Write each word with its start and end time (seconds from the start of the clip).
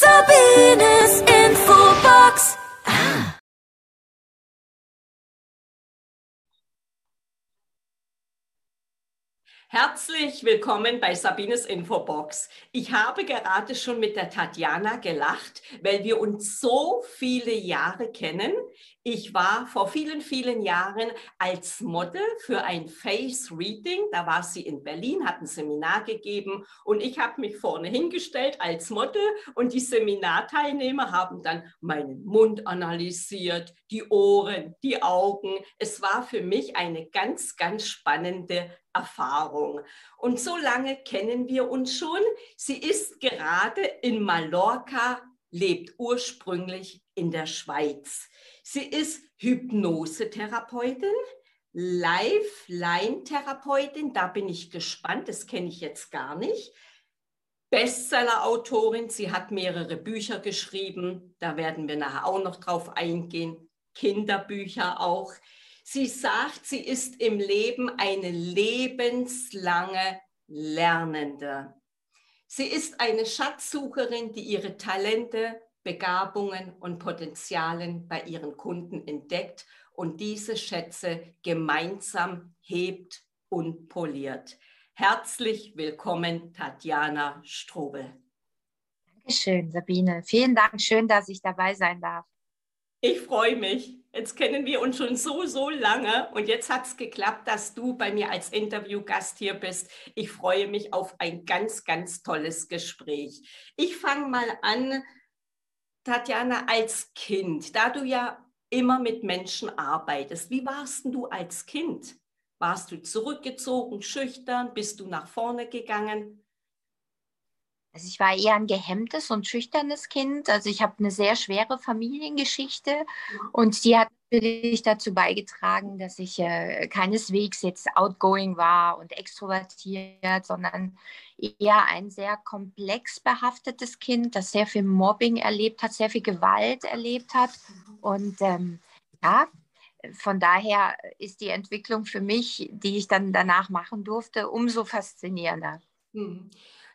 Sabines 0.00 1.22
Infobox. 1.22 2.56
Herzlich 9.70 10.44
willkommen 10.44 11.00
bei 11.00 11.16
Sabines 11.16 11.66
Infobox. 11.66 12.48
Ich 12.70 12.92
habe 12.92 13.24
gerade 13.24 13.74
schon 13.74 13.98
mit 13.98 14.14
der 14.14 14.30
Tatjana 14.30 14.96
gelacht, 14.96 15.62
weil 15.82 16.04
wir 16.04 16.20
uns 16.20 16.60
so 16.60 17.02
viele 17.16 17.52
Jahre 17.52 18.12
kennen. 18.12 18.52
Ich 19.10 19.32
war 19.32 19.66
vor 19.68 19.88
vielen, 19.88 20.20
vielen 20.20 20.60
Jahren 20.60 21.10
als 21.38 21.80
Model 21.80 22.20
für 22.40 22.62
ein 22.64 22.88
Face 22.88 23.50
Reading. 23.50 24.02
Da 24.12 24.26
war 24.26 24.42
sie 24.42 24.60
in 24.60 24.84
Berlin, 24.84 25.26
hat 25.26 25.40
ein 25.40 25.46
Seminar 25.46 26.04
gegeben 26.04 26.66
und 26.84 27.00
ich 27.00 27.18
habe 27.18 27.40
mich 27.40 27.56
vorne 27.56 27.88
hingestellt 27.88 28.60
als 28.60 28.90
Model 28.90 29.22
und 29.54 29.72
die 29.72 29.80
Seminarteilnehmer 29.80 31.10
haben 31.10 31.42
dann 31.42 31.72
meinen 31.80 32.22
Mund 32.22 32.66
analysiert, 32.66 33.72
die 33.90 34.06
Ohren, 34.10 34.74
die 34.82 35.02
Augen. 35.02 35.56
Es 35.78 36.02
war 36.02 36.22
für 36.22 36.42
mich 36.42 36.76
eine 36.76 37.08
ganz, 37.08 37.56
ganz 37.56 37.88
spannende 37.88 38.70
Erfahrung. 38.92 39.80
Und 40.18 40.38
so 40.38 40.58
lange 40.58 40.96
kennen 40.96 41.48
wir 41.48 41.70
uns 41.70 41.96
schon. 41.96 42.20
Sie 42.58 42.76
ist 42.76 43.20
gerade 43.20 43.80
in 44.02 44.22
Mallorca, 44.22 45.22
lebt 45.50 45.94
ursprünglich 45.96 47.02
in 47.18 47.30
der 47.30 47.46
Schweiz. 47.46 48.28
Sie 48.62 48.86
ist 48.86 49.22
Hypnosetherapeutin, 49.36 51.14
Live-Line-Therapeutin, 51.72 54.12
da 54.12 54.26
bin 54.28 54.48
ich 54.48 54.70
gespannt, 54.70 55.28
das 55.28 55.46
kenne 55.46 55.68
ich 55.68 55.80
jetzt 55.80 56.10
gar 56.10 56.36
nicht. 56.36 56.74
Bestseller-Autorin, 57.70 59.10
sie 59.10 59.30
hat 59.30 59.50
mehrere 59.50 59.96
Bücher 59.96 60.38
geschrieben, 60.38 61.34
da 61.38 61.58
werden 61.58 61.86
wir 61.86 61.96
nachher 61.96 62.24
auch 62.26 62.42
noch 62.42 62.56
drauf 62.56 62.96
eingehen, 62.96 63.68
Kinderbücher 63.94 65.00
auch. 65.00 65.32
Sie 65.84 66.06
sagt, 66.06 66.64
sie 66.66 66.80
ist 66.80 67.20
im 67.20 67.38
Leben 67.38 67.90
eine 67.98 68.30
lebenslange 68.30 70.20
Lernende. 70.46 71.74
Sie 72.46 72.66
ist 72.66 73.00
eine 73.00 73.26
Schatzsucherin, 73.26 74.32
die 74.32 74.42
ihre 74.42 74.78
Talente, 74.78 75.60
Begabungen 75.88 76.74
und 76.80 76.98
Potenzialen 76.98 78.06
bei 78.08 78.20
ihren 78.24 78.58
Kunden 78.58 79.08
entdeckt 79.08 79.64
und 79.94 80.20
diese 80.20 80.54
Schätze 80.54 81.34
gemeinsam 81.42 82.54
hebt 82.60 83.22
und 83.48 83.88
poliert. 83.88 84.58
Herzlich 84.92 85.78
willkommen, 85.78 86.52
Tatjana 86.52 87.40
Strobel. 87.42 88.12
Dankeschön, 89.14 89.70
Sabine. 89.70 90.22
Vielen 90.22 90.54
Dank. 90.54 90.78
Schön, 90.78 91.08
dass 91.08 91.30
ich 91.30 91.40
dabei 91.40 91.72
sein 91.72 92.02
darf. 92.02 92.26
Ich 93.00 93.22
freue 93.22 93.56
mich. 93.56 93.96
Jetzt 94.12 94.36
kennen 94.36 94.66
wir 94.66 94.82
uns 94.82 94.98
schon 94.98 95.16
so, 95.16 95.46
so 95.46 95.70
lange 95.70 96.28
und 96.34 96.48
jetzt 96.48 96.68
hat 96.68 96.84
es 96.84 96.98
geklappt, 96.98 97.48
dass 97.48 97.72
du 97.72 97.96
bei 97.96 98.12
mir 98.12 98.30
als 98.30 98.50
Interviewgast 98.50 99.38
hier 99.38 99.54
bist. 99.54 99.90
Ich 100.14 100.30
freue 100.30 100.66
mich 100.66 100.92
auf 100.92 101.14
ein 101.18 101.46
ganz, 101.46 101.84
ganz 101.84 102.22
tolles 102.22 102.68
Gespräch. 102.68 103.72
Ich 103.76 103.96
fange 103.96 104.26
mal 104.26 104.58
an 104.60 105.02
Tatjana, 106.08 106.64
als 106.66 107.12
Kind, 107.14 107.76
da 107.76 107.90
du 107.90 108.02
ja 108.02 108.42
immer 108.70 108.98
mit 108.98 109.24
Menschen 109.24 109.68
arbeitest, 109.78 110.50
wie 110.50 110.64
warst 110.64 111.04
du 111.04 111.26
als 111.26 111.66
Kind? 111.66 112.16
Warst 112.58 112.90
du 112.90 113.02
zurückgezogen, 113.02 114.00
schüchtern? 114.00 114.72
Bist 114.72 115.00
du 115.00 115.06
nach 115.06 115.28
vorne 115.28 115.68
gegangen? 115.68 116.42
Also 117.92 118.06
ich 118.08 118.18
war 118.18 118.34
eher 118.34 118.54
ein 118.54 118.66
gehemmtes 118.66 119.30
und 119.30 119.46
schüchternes 119.46 120.08
Kind. 120.08 120.48
Also 120.48 120.70
ich 120.70 120.80
habe 120.80 120.94
eine 120.98 121.10
sehr 121.10 121.36
schwere 121.36 121.78
Familiengeschichte 121.78 123.04
und 123.52 123.84
die 123.84 123.98
hat 123.98 124.08
natürlich 124.30 124.82
dazu 124.82 125.12
beigetragen, 125.12 125.98
dass 125.98 126.18
ich 126.18 126.38
äh, 126.38 126.88
keineswegs 126.88 127.62
jetzt 127.62 127.88
outgoing 127.96 128.56
war 128.56 128.98
und 128.98 129.12
extrovertiert, 129.12 130.46
sondern 130.46 130.98
eher 131.38 131.86
ein 131.86 132.10
sehr 132.10 132.36
komplex 132.36 133.20
behaftetes 133.20 133.98
Kind, 133.98 134.34
das 134.34 134.50
sehr 134.50 134.66
viel 134.66 134.82
Mobbing 134.82 135.36
erlebt 135.36 135.82
hat, 135.82 135.92
sehr 135.92 136.10
viel 136.10 136.22
Gewalt 136.22 136.84
erlebt 136.84 137.34
hat. 137.34 137.50
Und 138.00 138.36
ähm, 138.40 138.80
ja, 139.22 139.46
von 140.14 140.40
daher 140.40 140.96
ist 141.18 141.40
die 141.40 141.48
Entwicklung 141.48 142.04
für 142.04 142.20
mich, 142.20 142.68
die 142.72 142.96
ich 142.96 143.08
dann 143.08 143.32
danach 143.32 143.68
machen 143.68 144.04
durfte, 144.04 144.50
umso 144.50 144.84
faszinierender. 144.84 145.80
Mhm. 146.12 146.50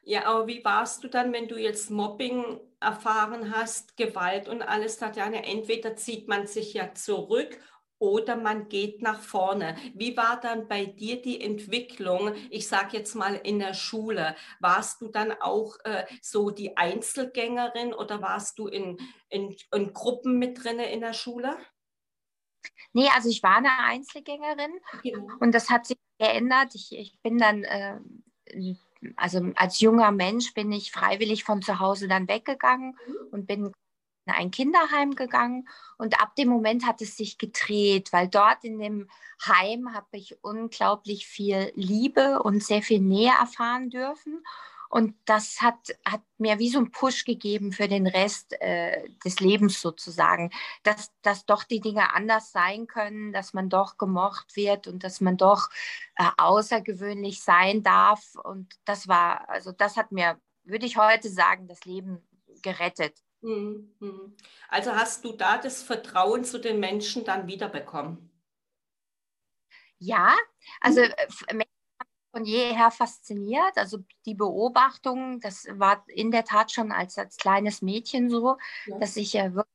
Ja, 0.05 0.25
aber 0.25 0.47
wie 0.47 0.63
warst 0.65 1.03
du 1.03 1.07
dann, 1.07 1.31
wenn 1.31 1.47
du 1.47 1.57
jetzt 1.57 1.89
Mobbing 1.89 2.59
erfahren 2.81 3.55
hast, 3.55 3.95
Gewalt 3.95 4.49
und 4.49 4.61
alles, 4.61 4.97
Tatjana? 4.97 5.37
Entweder 5.37 5.95
zieht 5.95 6.27
man 6.27 6.45
sich 6.45 6.73
ja 6.73 6.93
zurück 6.93 7.57
oder 8.03 8.35
man 8.35 8.67
geht 8.67 9.01
nach 9.01 9.21
vorne. 9.21 9.77
Wie 9.95 10.17
war 10.17 10.37
dann 10.37 10.67
bei 10.67 10.85
dir 10.85 11.21
die 11.21 11.39
Entwicklung, 11.39 12.33
ich 12.49 12.67
sage 12.67 12.97
jetzt 12.97 13.15
mal 13.15 13.35
in 13.35 13.59
der 13.59 13.73
Schule? 13.73 14.35
Warst 14.59 14.99
du 14.99 15.07
dann 15.07 15.31
auch 15.31 15.77
äh, 15.85 16.05
so 16.21 16.49
die 16.49 16.75
Einzelgängerin 16.75 17.93
oder 17.93 18.21
warst 18.21 18.59
du 18.59 18.67
in, 18.67 18.99
in, 19.29 19.55
in 19.73 19.93
Gruppen 19.93 20.37
mit 20.37 20.61
drin 20.61 20.79
in 20.79 20.99
der 20.99 21.13
Schule? 21.13 21.55
Nee, 22.91 23.07
also 23.15 23.29
ich 23.29 23.41
war 23.41 23.57
eine 23.57 23.71
Einzelgängerin 23.79 24.73
ja. 25.03 25.17
und 25.39 25.55
das 25.55 25.69
hat 25.69 25.87
sich 25.87 25.97
geändert. 26.19 26.75
Ich, 26.75 26.91
ich 26.91 27.17
bin 27.21 27.37
dann 27.37 27.63
äh, 27.63 27.99
also 29.15 29.51
als 29.55 29.79
junger 29.79 30.11
Mensch 30.11 30.53
bin 30.53 30.73
ich 30.73 30.91
freiwillig 30.91 31.45
von 31.45 31.61
zu 31.61 31.79
Hause 31.79 32.09
dann 32.09 32.27
weggegangen 32.27 32.97
und 33.31 33.47
bin 33.47 33.71
in 34.25 34.33
ein 34.33 34.51
Kinderheim 34.51 35.15
gegangen 35.15 35.67
und 35.97 36.21
ab 36.21 36.35
dem 36.35 36.49
Moment 36.49 36.85
hat 36.85 37.01
es 37.01 37.17
sich 37.17 37.37
gedreht, 37.37 38.13
weil 38.13 38.27
dort 38.27 38.63
in 38.63 38.79
dem 38.79 39.09
Heim 39.45 39.93
habe 39.93 40.17
ich 40.17 40.37
unglaublich 40.43 41.27
viel 41.27 41.71
Liebe 41.75 42.41
und 42.41 42.63
sehr 42.63 42.81
viel 42.81 43.01
Nähe 43.01 43.33
erfahren 43.39 43.89
dürfen 43.89 44.43
und 44.93 45.15
das 45.25 45.59
hat, 45.63 45.97
hat 46.05 46.21
mir 46.37 46.59
wie 46.59 46.69
so 46.69 46.77
einen 46.77 46.91
Push 46.91 47.25
gegeben 47.25 47.71
für 47.71 47.87
den 47.87 48.05
Rest 48.05 48.53
äh, 48.61 49.09
des 49.25 49.39
Lebens 49.39 49.81
sozusagen, 49.81 50.51
dass, 50.83 51.11
dass 51.23 51.47
doch 51.47 51.63
die 51.63 51.79
Dinge 51.79 52.13
anders 52.13 52.51
sein 52.51 52.85
können, 52.85 53.33
dass 53.33 53.55
man 53.55 53.69
doch 53.69 53.97
gemocht 53.97 54.55
wird 54.55 54.87
und 54.87 55.03
dass 55.03 55.19
man 55.19 55.35
doch 55.35 55.71
äh, 56.15 56.29
außergewöhnlich 56.37 57.41
sein 57.41 57.81
darf. 57.81 58.35
Und 58.35 58.75
das 58.85 59.07
war, 59.07 59.49
also 59.49 59.71
das 59.71 59.97
hat 59.97 60.11
mir, 60.11 60.39
würde 60.63 60.85
ich 60.85 60.95
heute 60.95 61.31
sagen, 61.31 61.67
das 61.67 61.85
Leben 61.85 62.21
gerettet. 62.61 63.17
Mhm, 63.43 63.93
mhm. 63.99 64.35
Also 64.69 64.93
hast 64.93 65.23
du 65.25 65.33
da 65.33 65.57
das 65.57 65.83
Vertrauen 65.83 66.43
zu 66.43 66.59
den 66.59 66.79
Menschen 66.79 67.25
dann 67.25 67.47
wiederbekommen? 67.47 68.31
Ja, 69.99 70.33
also. 70.81 71.01
Äh, 71.01 71.65
von 72.33 72.45
jeher 72.45 72.89
fasziniert. 72.89 73.77
Also 73.77 73.99
die 74.25 74.33
Beobachtung, 74.33 75.39
das 75.39 75.67
war 75.69 76.03
in 76.07 76.31
der 76.31 76.43
Tat 76.43 76.71
schon 76.71 76.91
als, 76.91 77.17
als 77.19 77.37
kleines 77.37 77.83
Mädchen 77.83 78.29
so, 78.29 78.57
ja. 78.87 78.97
dass 78.97 79.15
ich 79.17 79.35
äh, 79.35 79.53
wirklich 79.53 79.72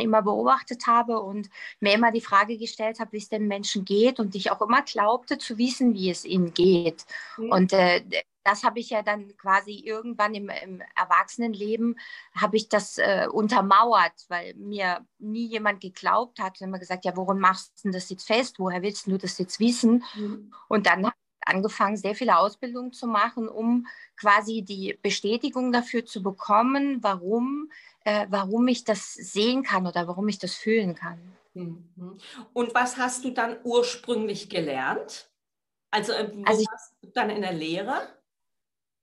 immer 0.00 0.22
beobachtet 0.22 0.86
habe 0.86 1.20
und 1.20 1.48
mir 1.80 1.94
immer 1.94 2.12
die 2.12 2.20
Frage 2.20 2.58
gestellt 2.58 3.00
habe, 3.00 3.12
wie 3.12 3.18
es 3.18 3.28
den 3.28 3.48
Menschen 3.48 3.84
geht 3.84 4.20
und 4.20 4.34
ich 4.34 4.50
auch 4.50 4.60
immer 4.60 4.82
glaubte 4.82 5.38
zu 5.38 5.58
wissen, 5.58 5.94
wie 5.94 6.10
es 6.10 6.24
ihnen 6.24 6.54
geht. 6.54 7.04
Mhm. 7.36 7.50
Und 7.50 7.72
äh, 7.72 8.02
das 8.44 8.62
habe 8.62 8.78
ich 8.78 8.90
ja 8.90 9.02
dann 9.02 9.36
quasi 9.36 9.72
irgendwann 9.72 10.34
im, 10.34 10.50
im 10.50 10.82
Erwachsenenleben, 10.94 11.98
habe 12.36 12.56
ich 12.56 12.68
das 12.68 12.98
äh, 12.98 13.26
untermauert, 13.30 14.26
weil 14.28 14.54
mir 14.54 15.04
nie 15.18 15.46
jemand 15.46 15.80
geglaubt 15.80 16.38
hat, 16.38 16.60
immer 16.60 16.78
gesagt, 16.78 17.06
ja, 17.06 17.16
woran 17.16 17.38
machst 17.38 17.84
du 17.84 17.90
das 17.90 18.10
jetzt 18.10 18.26
fest? 18.26 18.58
Woher 18.58 18.82
willst 18.82 19.06
du 19.06 19.16
das 19.16 19.38
jetzt 19.38 19.60
wissen? 19.60 20.04
Mhm. 20.14 20.52
Und 20.68 20.86
dann 20.86 21.06
habe 21.06 21.16
angefangen, 21.46 21.96
sehr 21.96 22.14
viele 22.14 22.38
Ausbildungen 22.38 22.92
zu 22.92 23.06
machen, 23.06 23.48
um 23.48 23.86
quasi 24.16 24.62
die 24.62 24.98
Bestätigung 25.02 25.72
dafür 25.72 26.04
zu 26.04 26.22
bekommen, 26.22 27.02
warum, 27.02 27.70
äh, 28.04 28.26
warum 28.30 28.68
ich 28.68 28.84
das 28.84 29.14
sehen 29.14 29.62
kann 29.62 29.86
oder 29.86 30.06
warum 30.06 30.28
ich 30.28 30.38
das 30.38 30.54
fühlen 30.54 30.94
kann. 30.94 31.18
Mhm. 31.54 32.18
Und 32.52 32.74
was 32.74 32.96
hast 32.96 33.24
du 33.24 33.30
dann 33.30 33.58
ursprünglich 33.64 34.48
gelernt? 34.48 35.30
Also, 35.90 36.12
äh, 36.12 36.30
wo 36.32 36.44
also 36.44 36.62
ich, 36.62 36.68
warst 36.68 36.94
du 37.02 37.08
dann 37.08 37.30
in 37.30 37.42
der 37.42 37.52
Lehre? 37.52 38.08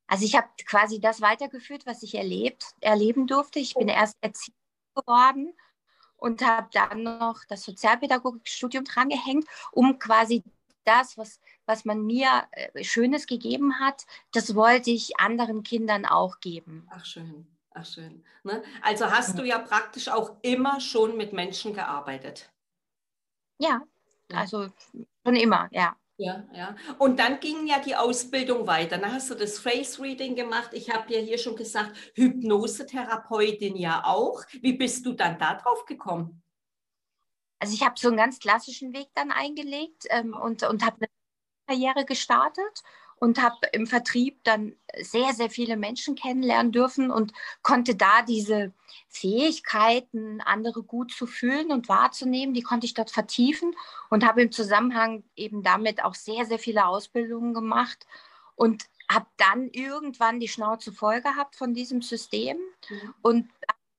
Also 0.07 0.25
ich 0.25 0.35
habe 0.35 0.49
quasi 0.65 0.99
das 0.99 1.21
weitergeführt, 1.21 1.85
was 1.85 2.03
ich 2.03 2.15
erlebt, 2.15 2.65
erleben 2.81 3.27
durfte. 3.27 3.59
Ich 3.59 3.75
bin 3.75 3.89
oh. 3.89 3.93
erst 3.93 4.17
Erzieherin 4.21 4.55
geworden 4.95 5.53
und 6.17 6.45
habe 6.45 6.67
dann 6.73 7.03
noch 7.03 7.45
das 7.47 7.63
Sozialpädagogikstudium 7.63 8.83
drangehängt, 8.83 9.47
um 9.71 9.97
quasi 9.99 10.43
das, 10.83 11.17
was, 11.17 11.39
was 11.65 11.85
man 11.85 12.05
mir 12.05 12.47
äh, 12.51 12.83
Schönes 12.83 13.27
gegeben 13.27 13.79
hat, 13.79 14.05
das 14.31 14.55
wollte 14.55 14.91
ich 14.91 15.19
anderen 15.19 15.63
Kindern 15.63 16.05
auch 16.05 16.39
geben. 16.39 16.87
Ach 16.89 17.05
schön, 17.05 17.47
ach 17.71 17.85
schön. 17.85 18.23
Ne? 18.43 18.63
Also 18.81 19.05
hast 19.05 19.37
du 19.37 19.43
ja 19.43 19.59
praktisch 19.59 20.09
auch 20.09 20.37
immer 20.41 20.79
schon 20.79 21.17
mit 21.17 21.33
Menschen 21.33 21.73
gearbeitet. 21.73 22.51
Ja, 23.59 23.81
also 24.33 24.67
schon 25.25 25.35
immer, 25.35 25.69
ja. 25.71 25.95
Ja, 26.17 26.45
ja. 26.53 26.75
Und 26.99 27.19
dann 27.19 27.39
ging 27.39 27.65
ja 27.65 27.79
die 27.79 27.95
Ausbildung 27.95 28.67
weiter. 28.67 28.99
Dann 28.99 29.11
hast 29.11 29.31
du 29.31 29.35
das 29.35 29.57
Face 29.57 29.99
Reading 29.99 30.35
gemacht. 30.35 30.69
Ich 30.73 30.91
habe 30.91 31.11
ja 31.11 31.19
hier 31.19 31.39
schon 31.39 31.55
gesagt, 31.55 31.97
Hypnosetherapeutin 32.13 33.75
ja 33.75 34.03
auch. 34.05 34.43
Wie 34.61 34.73
bist 34.73 35.03
du 35.05 35.13
dann 35.13 35.39
da 35.39 35.55
drauf 35.55 35.85
gekommen? 35.85 36.43
Also 37.57 37.73
ich 37.73 37.83
habe 37.83 37.95
so 37.97 38.09
einen 38.09 38.17
ganz 38.17 38.39
klassischen 38.39 38.93
Weg 38.93 39.07
dann 39.15 39.31
eingelegt 39.31 40.05
ähm, 40.09 40.33
und, 40.33 40.61
und 40.61 40.85
habe 40.85 40.97
eine 40.97 41.07
Karriere 41.67 42.05
gestartet 42.05 42.83
und 43.21 43.39
habe 43.39 43.67
im 43.71 43.85
Vertrieb 43.85 44.43
dann 44.43 44.73
sehr, 44.99 45.33
sehr 45.33 45.51
viele 45.51 45.77
Menschen 45.77 46.15
kennenlernen 46.15 46.71
dürfen 46.71 47.11
und 47.11 47.33
konnte 47.61 47.95
da 47.95 48.23
diese 48.23 48.73
Fähigkeiten, 49.09 50.41
andere 50.41 50.81
gut 50.81 51.11
zu 51.11 51.27
fühlen 51.27 51.71
und 51.71 51.87
wahrzunehmen, 51.87 52.55
die 52.55 52.63
konnte 52.63 52.87
ich 52.87 52.95
dort 52.95 53.11
vertiefen 53.11 53.75
und 54.09 54.25
habe 54.25 54.41
im 54.41 54.51
Zusammenhang 54.51 55.23
eben 55.35 55.61
damit 55.61 56.03
auch 56.03 56.15
sehr, 56.15 56.47
sehr 56.47 56.57
viele 56.57 56.87
Ausbildungen 56.87 57.53
gemacht 57.53 58.07
und 58.55 58.85
habe 59.07 59.27
dann 59.37 59.69
irgendwann 59.69 60.39
die 60.39 60.47
Schnauze 60.47 60.91
voll 60.91 61.21
gehabt 61.21 61.55
von 61.55 61.75
diesem 61.75 62.01
System 62.01 62.57
mhm. 62.89 63.13
und 63.21 63.49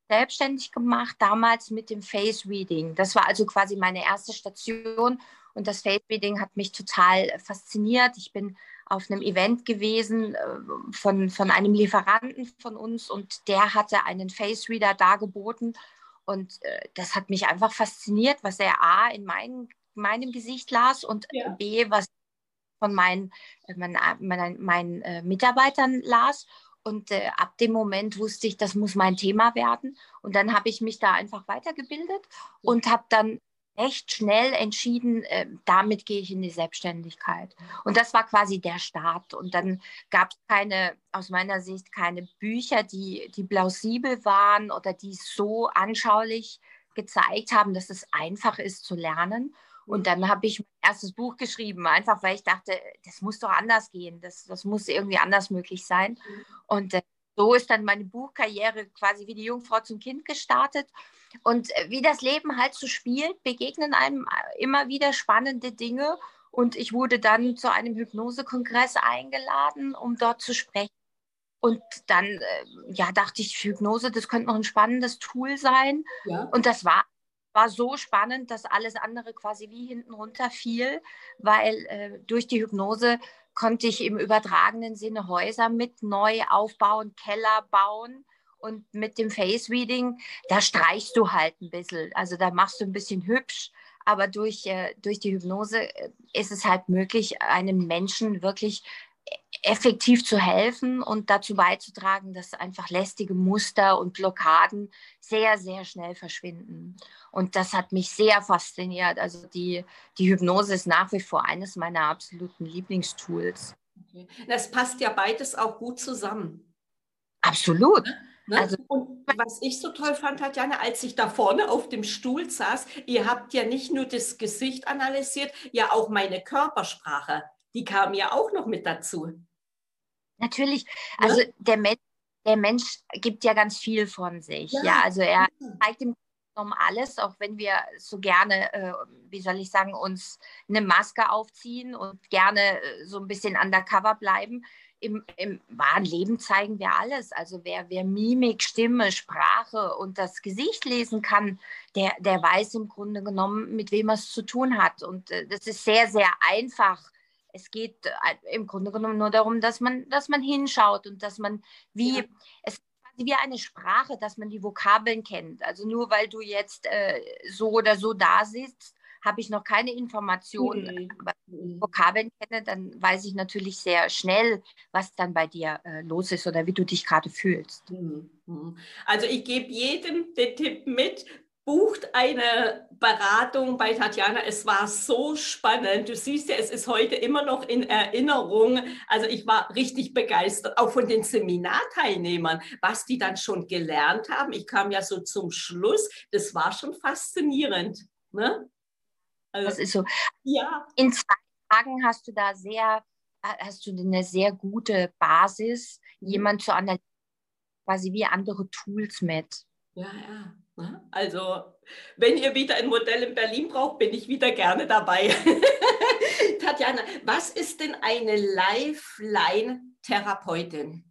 selbstständig 0.08 0.72
gemacht, 0.72 1.14
damals 1.20 1.70
mit 1.70 1.90
dem 1.90 2.02
Face 2.02 2.44
Reading. 2.48 2.96
Das 2.96 3.14
war 3.14 3.28
also 3.28 3.46
quasi 3.46 3.76
meine 3.76 4.02
erste 4.02 4.32
Station 4.32 5.20
und 5.54 5.68
das 5.68 5.82
Face 5.82 6.02
Reading 6.10 6.40
hat 6.40 6.56
mich 6.56 6.72
total 6.72 7.32
fasziniert. 7.38 8.16
Ich 8.16 8.32
bin 8.32 8.56
auf 8.86 9.10
einem 9.10 9.22
Event 9.22 9.64
gewesen 9.64 10.34
äh, 10.34 10.38
von, 10.92 11.30
von 11.30 11.50
einem 11.50 11.74
Lieferanten 11.74 12.46
von 12.58 12.76
uns 12.76 13.10
und 13.10 13.48
der 13.48 13.74
hatte 13.74 14.04
einen 14.04 14.30
Face 14.30 14.68
Reader 14.68 14.94
dargeboten 14.94 15.74
und 16.24 16.62
äh, 16.62 16.88
das 16.94 17.14
hat 17.14 17.30
mich 17.30 17.46
einfach 17.46 17.72
fasziniert, 17.72 18.38
was 18.42 18.58
er 18.58 18.82
A 18.82 19.08
in 19.08 19.24
mein, 19.24 19.68
meinem 19.94 20.32
Gesicht 20.32 20.70
las 20.70 21.04
und 21.04 21.26
ja. 21.32 21.50
B, 21.50 21.90
was 21.90 22.06
von 22.78 22.94
meinen, 22.94 23.32
äh, 23.66 23.74
meinen, 23.74 23.96
meinen, 24.20 24.62
meinen 24.62 25.26
Mitarbeitern 25.26 26.00
las. 26.02 26.46
Und 26.84 27.12
äh, 27.12 27.30
ab 27.36 27.56
dem 27.58 27.72
Moment 27.72 28.18
wusste 28.18 28.48
ich, 28.48 28.56
das 28.56 28.74
muss 28.74 28.96
mein 28.96 29.16
Thema 29.16 29.54
werden. 29.54 29.96
Und 30.20 30.34
dann 30.34 30.52
habe 30.52 30.68
ich 30.68 30.80
mich 30.80 30.98
da 30.98 31.12
einfach 31.12 31.46
weitergebildet 31.46 32.28
und 32.60 32.86
habe 32.86 33.04
dann 33.08 33.38
recht 33.76 34.12
schnell 34.12 34.52
entschieden, 34.52 35.22
äh, 35.24 35.46
damit 35.64 36.06
gehe 36.06 36.20
ich 36.20 36.30
in 36.30 36.42
die 36.42 36.50
Selbstständigkeit. 36.50 37.54
Und 37.84 37.96
das 37.96 38.12
war 38.12 38.26
quasi 38.26 38.60
der 38.60 38.78
Start. 38.78 39.34
Und 39.34 39.54
dann 39.54 39.80
gab 40.10 40.30
es 40.30 40.38
keine, 40.48 40.96
aus 41.10 41.30
meiner 41.30 41.60
Sicht, 41.60 41.92
keine 41.92 42.28
Bücher, 42.38 42.82
die, 42.82 43.30
die 43.34 43.44
plausibel 43.44 44.24
waren 44.24 44.70
oder 44.70 44.92
die 44.92 45.14
so 45.14 45.68
anschaulich 45.68 46.60
gezeigt 46.94 47.52
haben, 47.52 47.72
dass 47.74 47.90
es 47.90 48.06
einfach 48.12 48.58
ist 48.58 48.84
zu 48.84 48.94
lernen. 48.94 49.54
Und 49.86 50.06
dann 50.06 50.28
habe 50.28 50.46
ich 50.46 50.60
mein 50.60 50.90
erstes 50.90 51.12
Buch 51.12 51.36
geschrieben, 51.36 51.86
einfach 51.86 52.22
weil 52.22 52.36
ich 52.36 52.44
dachte, 52.44 52.78
das 53.04 53.20
muss 53.20 53.38
doch 53.38 53.50
anders 53.50 53.90
gehen, 53.90 54.20
das, 54.20 54.44
das 54.44 54.64
muss 54.64 54.86
irgendwie 54.88 55.18
anders 55.18 55.50
möglich 55.50 55.86
sein. 55.86 56.18
Und 56.66 56.94
äh, 56.94 57.02
so 57.36 57.54
ist 57.54 57.70
dann 57.70 57.84
meine 57.84 58.04
Buchkarriere 58.04 58.86
quasi 58.86 59.26
wie 59.26 59.34
die 59.34 59.44
Jungfrau 59.44 59.80
zum 59.80 59.98
Kind 59.98 60.24
gestartet. 60.24 60.88
Und 61.42 61.70
äh, 61.76 61.88
wie 61.88 62.02
das 62.02 62.20
Leben 62.20 62.58
halt 62.58 62.74
so 62.74 62.86
spielt, 62.86 63.42
begegnen 63.42 63.94
einem 63.94 64.26
äh, 64.26 64.62
immer 64.62 64.88
wieder 64.88 65.12
spannende 65.12 65.72
Dinge. 65.72 66.18
Und 66.50 66.76
ich 66.76 66.92
wurde 66.92 67.18
dann 67.18 67.56
zu 67.56 67.72
einem 67.72 67.96
Hypnosekongress 67.96 68.96
eingeladen, 68.96 69.94
um 69.94 70.16
dort 70.16 70.42
zu 70.42 70.54
sprechen. 70.54 70.90
Und 71.60 71.82
dann 72.08 72.26
äh, 72.26 72.64
ja, 72.88 73.12
dachte 73.12 73.40
ich, 73.40 73.56
Hypnose, 73.62 74.10
das 74.10 74.28
könnte 74.28 74.48
noch 74.48 74.56
ein 74.56 74.64
spannendes 74.64 75.18
Tool 75.18 75.56
sein. 75.56 76.04
Ja. 76.24 76.44
Und 76.52 76.66
das 76.66 76.84
war, 76.84 77.04
war 77.54 77.70
so 77.70 77.96
spannend, 77.96 78.50
dass 78.50 78.64
alles 78.66 78.96
andere 78.96 79.32
quasi 79.32 79.70
wie 79.70 79.86
hinten 79.86 80.12
runter 80.12 80.50
fiel, 80.50 81.00
weil 81.38 81.86
äh, 81.86 82.18
durch 82.26 82.46
die 82.46 82.60
Hypnose 82.60 83.18
konnte 83.54 83.86
ich 83.86 84.02
im 84.04 84.18
übertragenen 84.18 84.96
Sinne 84.96 85.28
Häuser 85.28 85.68
mit 85.68 86.02
neu 86.02 86.40
aufbauen, 86.50 87.14
Keller 87.16 87.66
bauen. 87.70 88.24
Und 88.58 88.84
mit 88.94 89.18
dem 89.18 89.28
Face 89.28 89.70
Reading, 89.70 90.20
da 90.48 90.60
streichst 90.60 91.16
du 91.16 91.32
halt 91.32 91.60
ein 91.60 91.70
bisschen. 91.70 92.12
Also 92.14 92.36
da 92.36 92.52
machst 92.52 92.80
du 92.80 92.84
ein 92.84 92.92
bisschen 92.92 93.26
hübsch. 93.26 93.72
Aber 94.04 94.28
durch, 94.28 94.66
äh, 94.66 94.94
durch 95.02 95.18
die 95.18 95.32
Hypnose 95.32 95.94
äh, 95.96 96.10
ist 96.32 96.52
es 96.52 96.64
halt 96.64 96.88
möglich, 96.88 97.42
einem 97.42 97.86
Menschen 97.86 98.42
wirklich 98.42 98.82
effektiv 99.62 100.24
zu 100.24 100.38
helfen 100.38 101.02
und 101.02 101.30
dazu 101.30 101.54
beizutragen, 101.54 102.34
dass 102.34 102.54
einfach 102.54 102.90
lästige 102.90 103.34
Muster 103.34 103.98
und 103.98 104.12
Blockaden 104.12 104.90
sehr, 105.20 105.56
sehr 105.58 105.84
schnell 105.84 106.14
verschwinden. 106.14 106.96
Und 107.30 107.54
das 107.54 107.72
hat 107.72 107.92
mich 107.92 108.10
sehr 108.10 108.42
fasziniert. 108.42 109.18
Also 109.18 109.46
die, 109.46 109.84
die 110.18 110.30
Hypnose 110.30 110.74
ist 110.74 110.86
nach 110.86 111.12
wie 111.12 111.20
vor 111.20 111.44
eines 111.44 111.76
meiner 111.76 112.02
absoluten 112.02 112.66
Lieblingstools. 112.66 113.76
Okay. 114.08 114.26
Das 114.48 114.70
passt 114.70 115.00
ja 115.00 115.10
beides 115.10 115.54
auch 115.54 115.78
gut 115.78 116.00
zusammen. 116.00 116.74
Absolut. 117.40 118.04
Ne? 118.04 118.16
ne? 118.46 118.58
Also, 118.58 118.76
und 118.88 119.24
was 119.36 119.60
ich 119.62 119.80
so 119.80 119.92
toll 119.92 120.14
fand, 120.14 120.40
Tatjana, 120.40 120.80
als 120.80 121.02
ich 121.04 121.14
da 121.14 121.28
vorne 121.28 121.70
auf 121.70 121.88
dem 121.88 122.02
Stuhl 122.02 122.50
saß, 122.50 122.86
ihr 123.06 123.28
habt 123.28 123.54
ja 123.54 123.64
nicht 123.64 123.92
nur 123.92 124.06
das 124.06 124.38
Gesicht 124.38 124.88
analysiert, 124.88 125.52
ja 125.70 125.92
auch 125.92 126.08
meine 126.08 126.42
Körpersprache 126.42 127.44
die 127.74 127.84
kam 127.84 128.14
ja 128.14 128.32
auch 128.32 128.52
noch 128.52 128.66
mit 128.66 128.86
dazu. 128.86 129.32
Natürlich, 130.42 130.84
also 131.18 131.40
ja? 131.40 131.46
der, 131.58 131.76
Mensch, 131.76 132.00
der 132.44 132.56
Mensch 132.56 132.98
gibt 133.12 133.44
ja 133.44 133.54
ganz 133.54 133.78
viel 133.78 134.06
von 134.06 134.42
sich. 134.42 134.72
Ja, 134.72 134.82
ja 134.82 135.00
also 135.04 135.22
er 135.22 135.46
zeigt 135.80 136.02
im 136.02 136.14
um 136.54 136.72
alles, 136.72 137.18
auch 137.18 137.34
wenn 137.38 137.58
wir 137.58 137.74
so 137.98 138.18
gerne, 138.18 138.72
äh, 138.72 138.92
wie 139.30 139.40
soll 139.40 139.58
ich 139.58 139.70
sagen, 139.70 139.94
uns 139.94 140.38
eine 140.68 140.80
Maske 140.80 141.30
aufziehen 141.30 141.94
und 141.94 142.28
gerne 142.30 142.80
äh, 142.82 143.04
so 143.06 143.18
ein 143.18 143.26
bisschen 143.26 143.56
undercover 143.56 144.14
bleiben. 144.14 144.64
Im, 145.00 145.24
Im, 145.36 145.60
wahren 145.68 146.04
Leben 146.04 146.38
zeigen 146.38 146.78
wir 146.78 146.94
alles. 146.94 147.32
Also 147.32 147.64
wer, 147.64 147.88
wer 147.88 148.04
Mimik, 148.04 148.62
Stimme, 148.62 149.10
Sprache 149.10 149.96
und 149.96 150.18
das 150.18 150.42
Gesicht 150.42 150.84
lesen 150.84 151.22
kann, 151.22 151.58
der, 151.96 152.12
der 152.20 152.40
weiß 152.42 152.74
im 152.74 152.88
Grunde 152.88 153.22
genommen, 153.22 153.74
mit 153.74 153.90
wem 153.90 154.10
er 154.10 154.14
es 154.14 154.30
zu 154.30 154.42
tun 154.42 154.78
hat. 154.80 155.02
Und 155.02 155.30
äh, 155.30 155.46
das 155.46 155.66
ist 155.66 155.84
sehr, 155.84 156.08
sehr 156.08 156.28
einfach 156.40 157.10
es 157.52 157.70
geht 157.70 158.06
äh, 158.06 158.54
im 158.54 158.66
Grunde 158.66 158.90
genommen 158.90 159.18
nur 159.18 159.30
darum, 159.30 159.60
dass 159.60 159.80
man, 159.80 160.08
dass 160.08 160.28
man 160.28 160.42
hinschaut 160.42 161.06
und 161.06 161.22
dass 161.22 161.38
man 161.38 161.62
wie, 161.94 162.18
ja. 162.18 162.24
es 162.62 162.82
wie 163.16 163.34
eine 163.34 163.58
Sprache, 163.58 164.16
dass 164.20 164.38
man 164.38 164.48
die 164.48 164.62
Vokabeln 164.62 165.22
kennt. 165.22 165.62
Also 165.64 165.86
nur 165.86 166.10
weil 166.10 166.28
du 166.28 166.40
jetzt 166.40 166.86
äh, 166.86 167.20
so 167.50 167.70
oder 167.70 167.96
so 167.96 168.14
da 168.14 168.44
sitzt, 168.44 168.94
habe 169.24 169.40
ich 169.40 169.50
noch 169.50 169.62
keine 169.62 169.92
Informationen, 169.92 171.04
mhm. 171.04 171.10
aber 171.20 171.32
Vokabeln 171.46 172.30
kenne, 172.40 172.64
dann 172.64 173.00
weiß 173.00 173.24
ich 173.24 173.34
natürlich 173.34 173.78
sehr 173.78 174.10
schnell, 174.10 174.62
was 174.90 175.14
dann 175.14 175.32
bei 175.32 175.46
dir 175.46 175.80
äh, 175.84 176.02
los 176.02 176.32
ist 176.32 176.46
oder 176.46 176.66
wie 176.66 176.72
du 176.72 176.84
dich 176.84 177.06
gerade 177.06 177.30
fühlst. 177.30 177.88
Mhm. 177.90 178.76
Also 179.06 179.26
ich 179.26 179.44
gebe 179.44 179.70
jedem 179.70 180.34
den 180.34 180.56
Tipp 180.56 180.86
mit, 180.86 181.24
bucht 181.64 182.14
eine 182.14 182.88
Beratung 182.90 183.76
bei 183.76 183.94
Tatjana. 183.94 184.42
Es 184.44 184.66
war 184.66 184.88
so 184.88 185.36
spannend. 185.36 186.08
Du 186.08 186.16
siehst 186.16 186.48
ja, 186.48 186.56
es 186.56 186.70
ist 186.70 186.88
heute 186.88 187.14
immer 187.14 187.44
noch 187.44 187.68
in 187.68 187.88
Erinnerung. 187.88 188.80
Also 189.06 189.26
ich 189.26 189.46
war 189.46 189.72
richtig 189.74 190.12
begeistert, 190.12 190.76
auch 190.78 190.90
von 190.90 191.06
den 191.06 191.22
Seminarteilnehmern, 191.22 192.60
was 192.80 193.04
die 193.04 193.18
dann 193.18 193.36
schon 193.36 193.66
gelernt 193.66 194.28
haben. 194.28 194.52
Ich 194.52 194.66
kam 194.66 194.90
ja 194.90 195.02
so 195.02 195.20
zum 195.20 195.50
Schluss. 195.50 196.08
Das 196.32 196.54
war 196.54 196.72
schon 196.72 196.94
faszinierend. 196.94 198.06
Ne? 198.32 198.68
Also, 199.52 199.68
das 199.68 199.78
ist 199.78 199.92
so. 199.92 200.04
Ja. 200.42 200.86
In 200.96 201.12
zwei 201.12 201.34
Tagen 201.70 202.04
hast 202.04 202.26
du 202.26 202.32
da 202.32 202.54
sehr, 202.54 203.04
hast 203.42 203.86
du 203.86 203.90
eine 203.90 204.24
sehr 204.24 204.52
gute 204.52 205.12
Basis, 205.18 206.00
mhm. 206.20 206.28
jemand 206.28 206.62
zu 206.62 206.72
analysieren, 206.72 207.06
quasi 207.84 208.12
wie 208.12 208.24
andere 208.24 208.68
Tools 208.70 209.22
mit. 209.22 209.64
Ja, 209.94 210.10
ja. 210.12 210.54
Ne? 210.76 211.06
Also, 211.10 211.64
wenn 212.16 212.38
ihr 212.38 212.54
wieder 212.54 212.76
ein 212.76 212.86
Modell 212.88 213.24
in 213.24 213.34
Berlin 213.34 213.68
braucht, 213.68 213.98
bin 213.98 214.14
ich 214.14 214.28
wieder 214.28 214.52
gerne 214.52 214.86
dabei. 214.86 215.28
Tatjana, 216.60 217.02
was 217.24 217.50
ist 217.50 217.80
denn 217.80 217.96
eine 218.00 218.36
Lifeline-Therapeutin? 218.36 221.04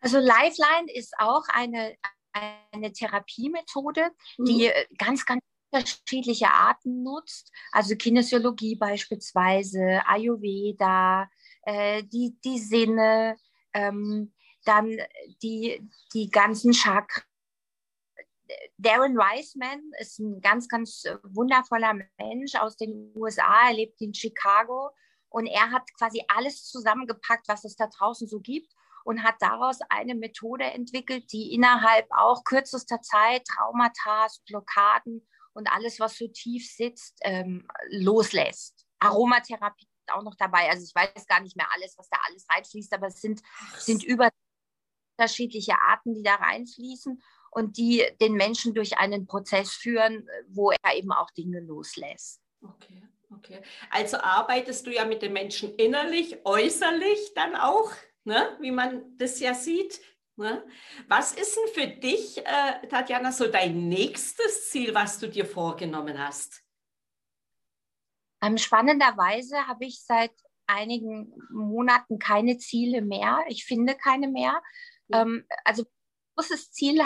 Also 0.00 0.18
Lifeline 0.18 0.92
ist 0.92 1.14
auch 1.18 1.44
eine, 1.48 1.96
eine 2.32 2.92
Therapiemethode, 2.92 4.10
die 4.38 4.68
mhm. 4.68 4.72
ganz, 4.96 5.24
ganz 5.24 5.40
unterschiedliche 5.70 6.48
Arten 6.48 7.02
nutzt. 7.02 7.52
Also 7.72 7.96
Kinesiologie 7.96 8.76
beispielsweise, 8.76 10.02
Ayurveda, 10.06 11.28
äh, 11.62 12.02
die, 12.04 12.38
die 12.44 12.58
Sinne, 12.58 13.36
ähm, 13.74 14.32
dann 14.68 14.96
die, 15.42 15.88
die 16.12 16.30
ganzen 16.30 16.72
Chakren 16.72 17.24
Darren 18.78 19.16
Weisman 19.16 19.92
ist 19.98 20.18
ein 20.18 20.40
ganz, 20.40 20.68
ganz 20.68 21.04
wundervoller 21.22 21.94
Mensch 22.18 22.54
aus 22.54 22.76
den 22.76 23.12
USA. 23.14 23.68
Er 23.68 23.74
lebt 23.74 24.00
in 24.00 24.14
Chicago 24.14 24.90
und 25.28 25.46
er 25.46 25.70
hat 25.70 25.82
quasi 25.98 26.24
alles 26.28 26.64
zusammengepackt, 26.64 27.48
was 27.48 27.64
es 27.64 27.76
da 27.76 27.88
draußen 27.88 28.26
so 28.26 28.40
gibt 28.40 28.72
und 29.04 29.22
hat 29.22 29.36
daraus 29.40 29.78
eine 29.90 30.14
Methode 30.14 30.64
entwickelt, 30.64 31.32
die 31.32 31.52
innerhalb 31.52 32.06
auch 32.10 32.44
kürzester 32.44 33.00
Zeit 33.02 33.44
Traumata, 33.46 34.28
Blockaden 34.46 35.26
und 35.52 35.70
alles, 35.70 36.00
was 36.00 36.16
so 36.16 36.28
tief 36.28 36.70
sitzt, 36.70 37.18
ähm, 37.22 37.66
loslässt. 37.90 38.86
Aromatherapie 39.00 39.84
ist 39.84 40.14
auch 40.14 40.22
noch 40.22 40.36
dabei. 40.36 40.70
Also 40.70 40.84
ich 40.84 40.94
weiß 40.94 41.26
gar 41.26 41.40
nicht 41.40 41.56
mehr 41.56 41.68
alles, 41.72 41.96
was 41.98 42.08
da 42.08 42.18
alles 42.26 42.46
reinfließt, 42.48 42.92
aber 42.94 43.08
es 43.08 43.20
sind, 43.20 43.42
sind 43.78 44.04
über 44.04 44.30
unterschiedliche 45.18 45.74
Arten, 45.80 46.14
die 46.14 46.22
da 46.22 46.36
reinfließen 46.36 47.20
und 47.50 47.76
die 47.76 48.04
den 48.20 48.34
Menschen 48.34 48.74
durch 48.74 48.98
einen 48.98 49.26
Prozess 49.26 49.72
führen, 49.72 50.28
wo 50.48 50.70
er 50.70 50.96
eben 50.96 51.12
auch 51.12 51.30
Dinge 51.30 51.60
loslässt. 51.60 52.40
Okay, 52.62 53.02
okay. 53.34 53.60
Also 53.90 54.18
arbeitest 54.18 54.86
du 54.86 54.92
ja 54.92 55.04
mit 55.04 55.22
den 55.22 55.32
Menschen 55.32 55.74
innerlich, 55.76 56.38
äußerlich 56.44 57.32
dann 57.34 57.56
auch, 57.56 57.90
ne? 58.24 58.56
wie 58.60 58.70
man 58.70 59.16
das 59.18 59.40
ja 59.40 59.54
sieht. 59.54 60.00
Ne? 60.36 60.64
Was 61.08 61.32
ist 61.32 61.56
denn 61.56 61.82
für 61.82 62.00
dich, 62.00 62.38
äh, 62.38 62.86
Tatjana, 62.88 63.32
so 63.32 63.48
dein 63.48 63.88
nächstes 63.88 64.70
Ziel, 64.70 64.94
was 64.94 65.18
du 65.18 65.28
dir 65.28 65.44
vorgenommen 65.44 66.16
hast? 66.18 66.62
Ähm, 68.40 68.56
spannenderweise 68.56 69.66
habe 69.66 69.86
ich 69.86 70.00
seit 70.00 70.30
einigen 70.68 71.32
Monaten 71.50 72.18
keine 72.18 72.58
Ziele 72.58 73.02
mehr. 73.02 73.44
Ich 73.48 73.64
finde 73.64 73.96
keine 73.96 74.28
mehr. 74.28 74.62
Ähm, 75.12 75.44
also 75.64 75.84
großes 76.38 76.70
Ziel 76.70 77.00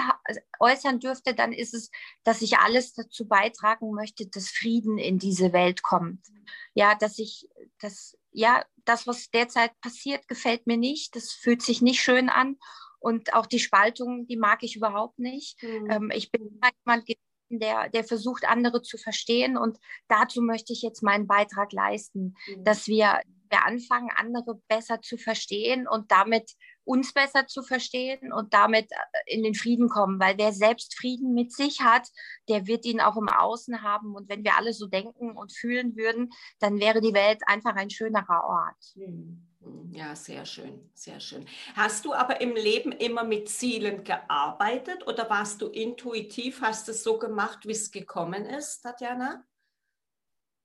äußern 0.60 1.00
dürfte, 1.00 1.34
dann 1.34 1.52
ist 1.52 1.74
es, 1.74 1.90
dass 2.22 2.42
ich 2.42 2.58
alles 2.58 2.92
dazu 2.92 3.26
beitragen 3.26 3.92
möchte, 3.92 4.26
dass 4.26 4.50
Frieden 4.50 4.98
in 4.98 5.18
diese 5.18 5.52
Welt 5.52 5.82
kommt. 5.82 6.26
Ja, 6.74 6.94
dass 6.94 7.18
ich 7.18 7.48
das, 7.80 8.16
ja, 8.30 8.64
das, 8.84 9.06
was 9.06 9.30
derzeit 9.30 9.72
passiert, 9.80 10.28
gefällt 10.28 10.66
mir 10.66 10.76
nicht. 10.76 11.16
Das 11.16 11.32
fühlt 11.32 11.62
sich 11.62 11.80
nicht 11.82 12.02
schön 12.02 12.28
an. 12.28 12.58
Und 13.00 13.34
auch 13.34 13.46
die 13.46 13.58
Spaltung, 13.58 14.26
die 14.26 14.36
mag 14.36 14.62
ich 14.62 14.76
überhaupt 14.76 15.18
nicht. 15.18 15.60
Mhm. 15.62 15.90
Ähm, 15.90 16.10
ich 16.14 16.30
bin 16.30 16.60
jemand, 16.84 17.08
der, 17.48 17.88
der 17.88 18.04
versucht, 18.04 18.44
andere 18.46 18.82
zu 18.82 18.96
verstehen. 18.98 19.56
Und 19.56 19.78
dazu 20.08 20.42
möchte 20.42 20.72
ich 20.72 20.82
jetzt 20.82 21.02
meinen 21.02 21.26
Beitrag 21.26 21.72
leisten, 21.72 22.36
mhm. 22.46 22.64
dass 22.64 22.86
wir, 22.86 23.20
wir 23.50 23.64
anfangen, 23.64 24.10
andere 24.14 24.60
besser 24.68 25.00
zu 25.00 25.16
verstehen 25.16 25.88
und 25.88 26.10
damit 26.10 26.52
uns 26.84 27.12
besser 27.12 27.46
zu 27.46 27.62
verstehen 27.62 28.32
und 28.32 28.54
damit 28.54 28.90
äh, 28.90 29.34
in 29.34 29.42
den 29.42 29.54
Frieden 29.54 29.88
kommen. 29.88 30.18
Weil 30.20 30.38
wer 30.38 30.52
selbst 30.52 30.96
Frieden 30.96 31.34
mit 31.34 31.52
sich 31.52 31.80
hat, 31.80 32.08
der 32.48 32.66
wird 32.66 32.84
ihn 32.84 33.00
auch 33.00 33.16
im 33.16 33.28
Außen 33.28 33.82
haben. 33.82 34.14
Und 34.14 34.28
wenn 34.28 34.44
wir 34.44 34.56
alle 34.56 34.72
so 34.72 34.86
denken 34.86 35.36
und 35.36 35.52
fühlen 35.52 35.96
würden, 35.96 36.30
dann 36.58 36.80
wäre 36.80 37.00
die 37.00 37.14
Welt 37.14 37.42
einfach 37.46 37.76
ein 37.76 37.90
schönerer 37.90 38.44
Ort. 38.44 38.96
Mhm. 38.96 39.48
Ja, 39.92 40.16
sehr 40.16 40.44
schön, 40.44 40.90
sehr 40.94 41.20
schön. 41.20 41.46
Hast 41.76 42.04
du 42.04 42.14
aber 42.14 42.40
im 42.40 42.56
Leben 42.56 42.90
immer 42.90 43.22
mit 43.22 43.48
Zielen 43.48 44.02
gearbeitet 44.02 45.06
oder 45.06 45.30
warst 45.30 45.62
du 45.62 45.68
intuitiv, 45.68 46.62
hast 46.62 46.88
es 46.88 47.04
so 47.04 47.18
gemacht, 47.18 47.60
wie 47.64 47.72
es 47.72 47.92
gekommen 47.92 48.44
ist, 48.44 48.80
Tatjana? 48.80 49.44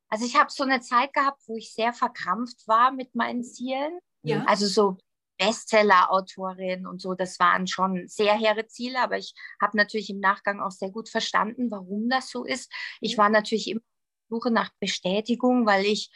Also 0.09 0.25
ich 0.25 0.35
habe 0.35 0.49
so 0.49 0.63
eine 0.63 0.79
Zeit 0.79 1.13
gehabt, 1.13 1.41
wo 1.47 1.57
ich 1.57 1.73
sehr 1.73 1.93
verkrampft 1.93 2.67
war 2.67 2.91
mit 2.91 3.13
meinen 3.13 3.43
Zielen. 3.43 3.99
Ja. 4.23 4.43
Also 4.45 4.65
so 4.65 4.97
Bestseller-Autorin 5.37 6.87
und 6.87 7.01
so, 7.01 7.13
das 7.13 7.39
waren 7.39 7.67
schon 7.67 8.07
sehr 8.07 8.33
hehre 8.33 8.67
Ziele, 8.67 8.99
aber 8.99 9.17
ich 9.17 9.33
habe 9.61 9.77
natürlich 9.77 10.09
im 10.09 10.19
Nachgang 10.19 10.61
auch 10.61 10.71
sehr 10.71 10.91
gut 10.91 11.09
verstanden, 11.09 11.69
warum 11.71 12.09
das 12.09 12.29
so 12.29 12.43
ist. 12.43 12.71
Ich 13.01 13.17
war 13.17 13.29
natürlich 13.29 13.69
immer 13.69 13.81
Suche 14.29 14.51
nach 14.51 14.69
Bestätigung, 14.79 15.65
weil 15.65 15.85
ich 15.85 16.11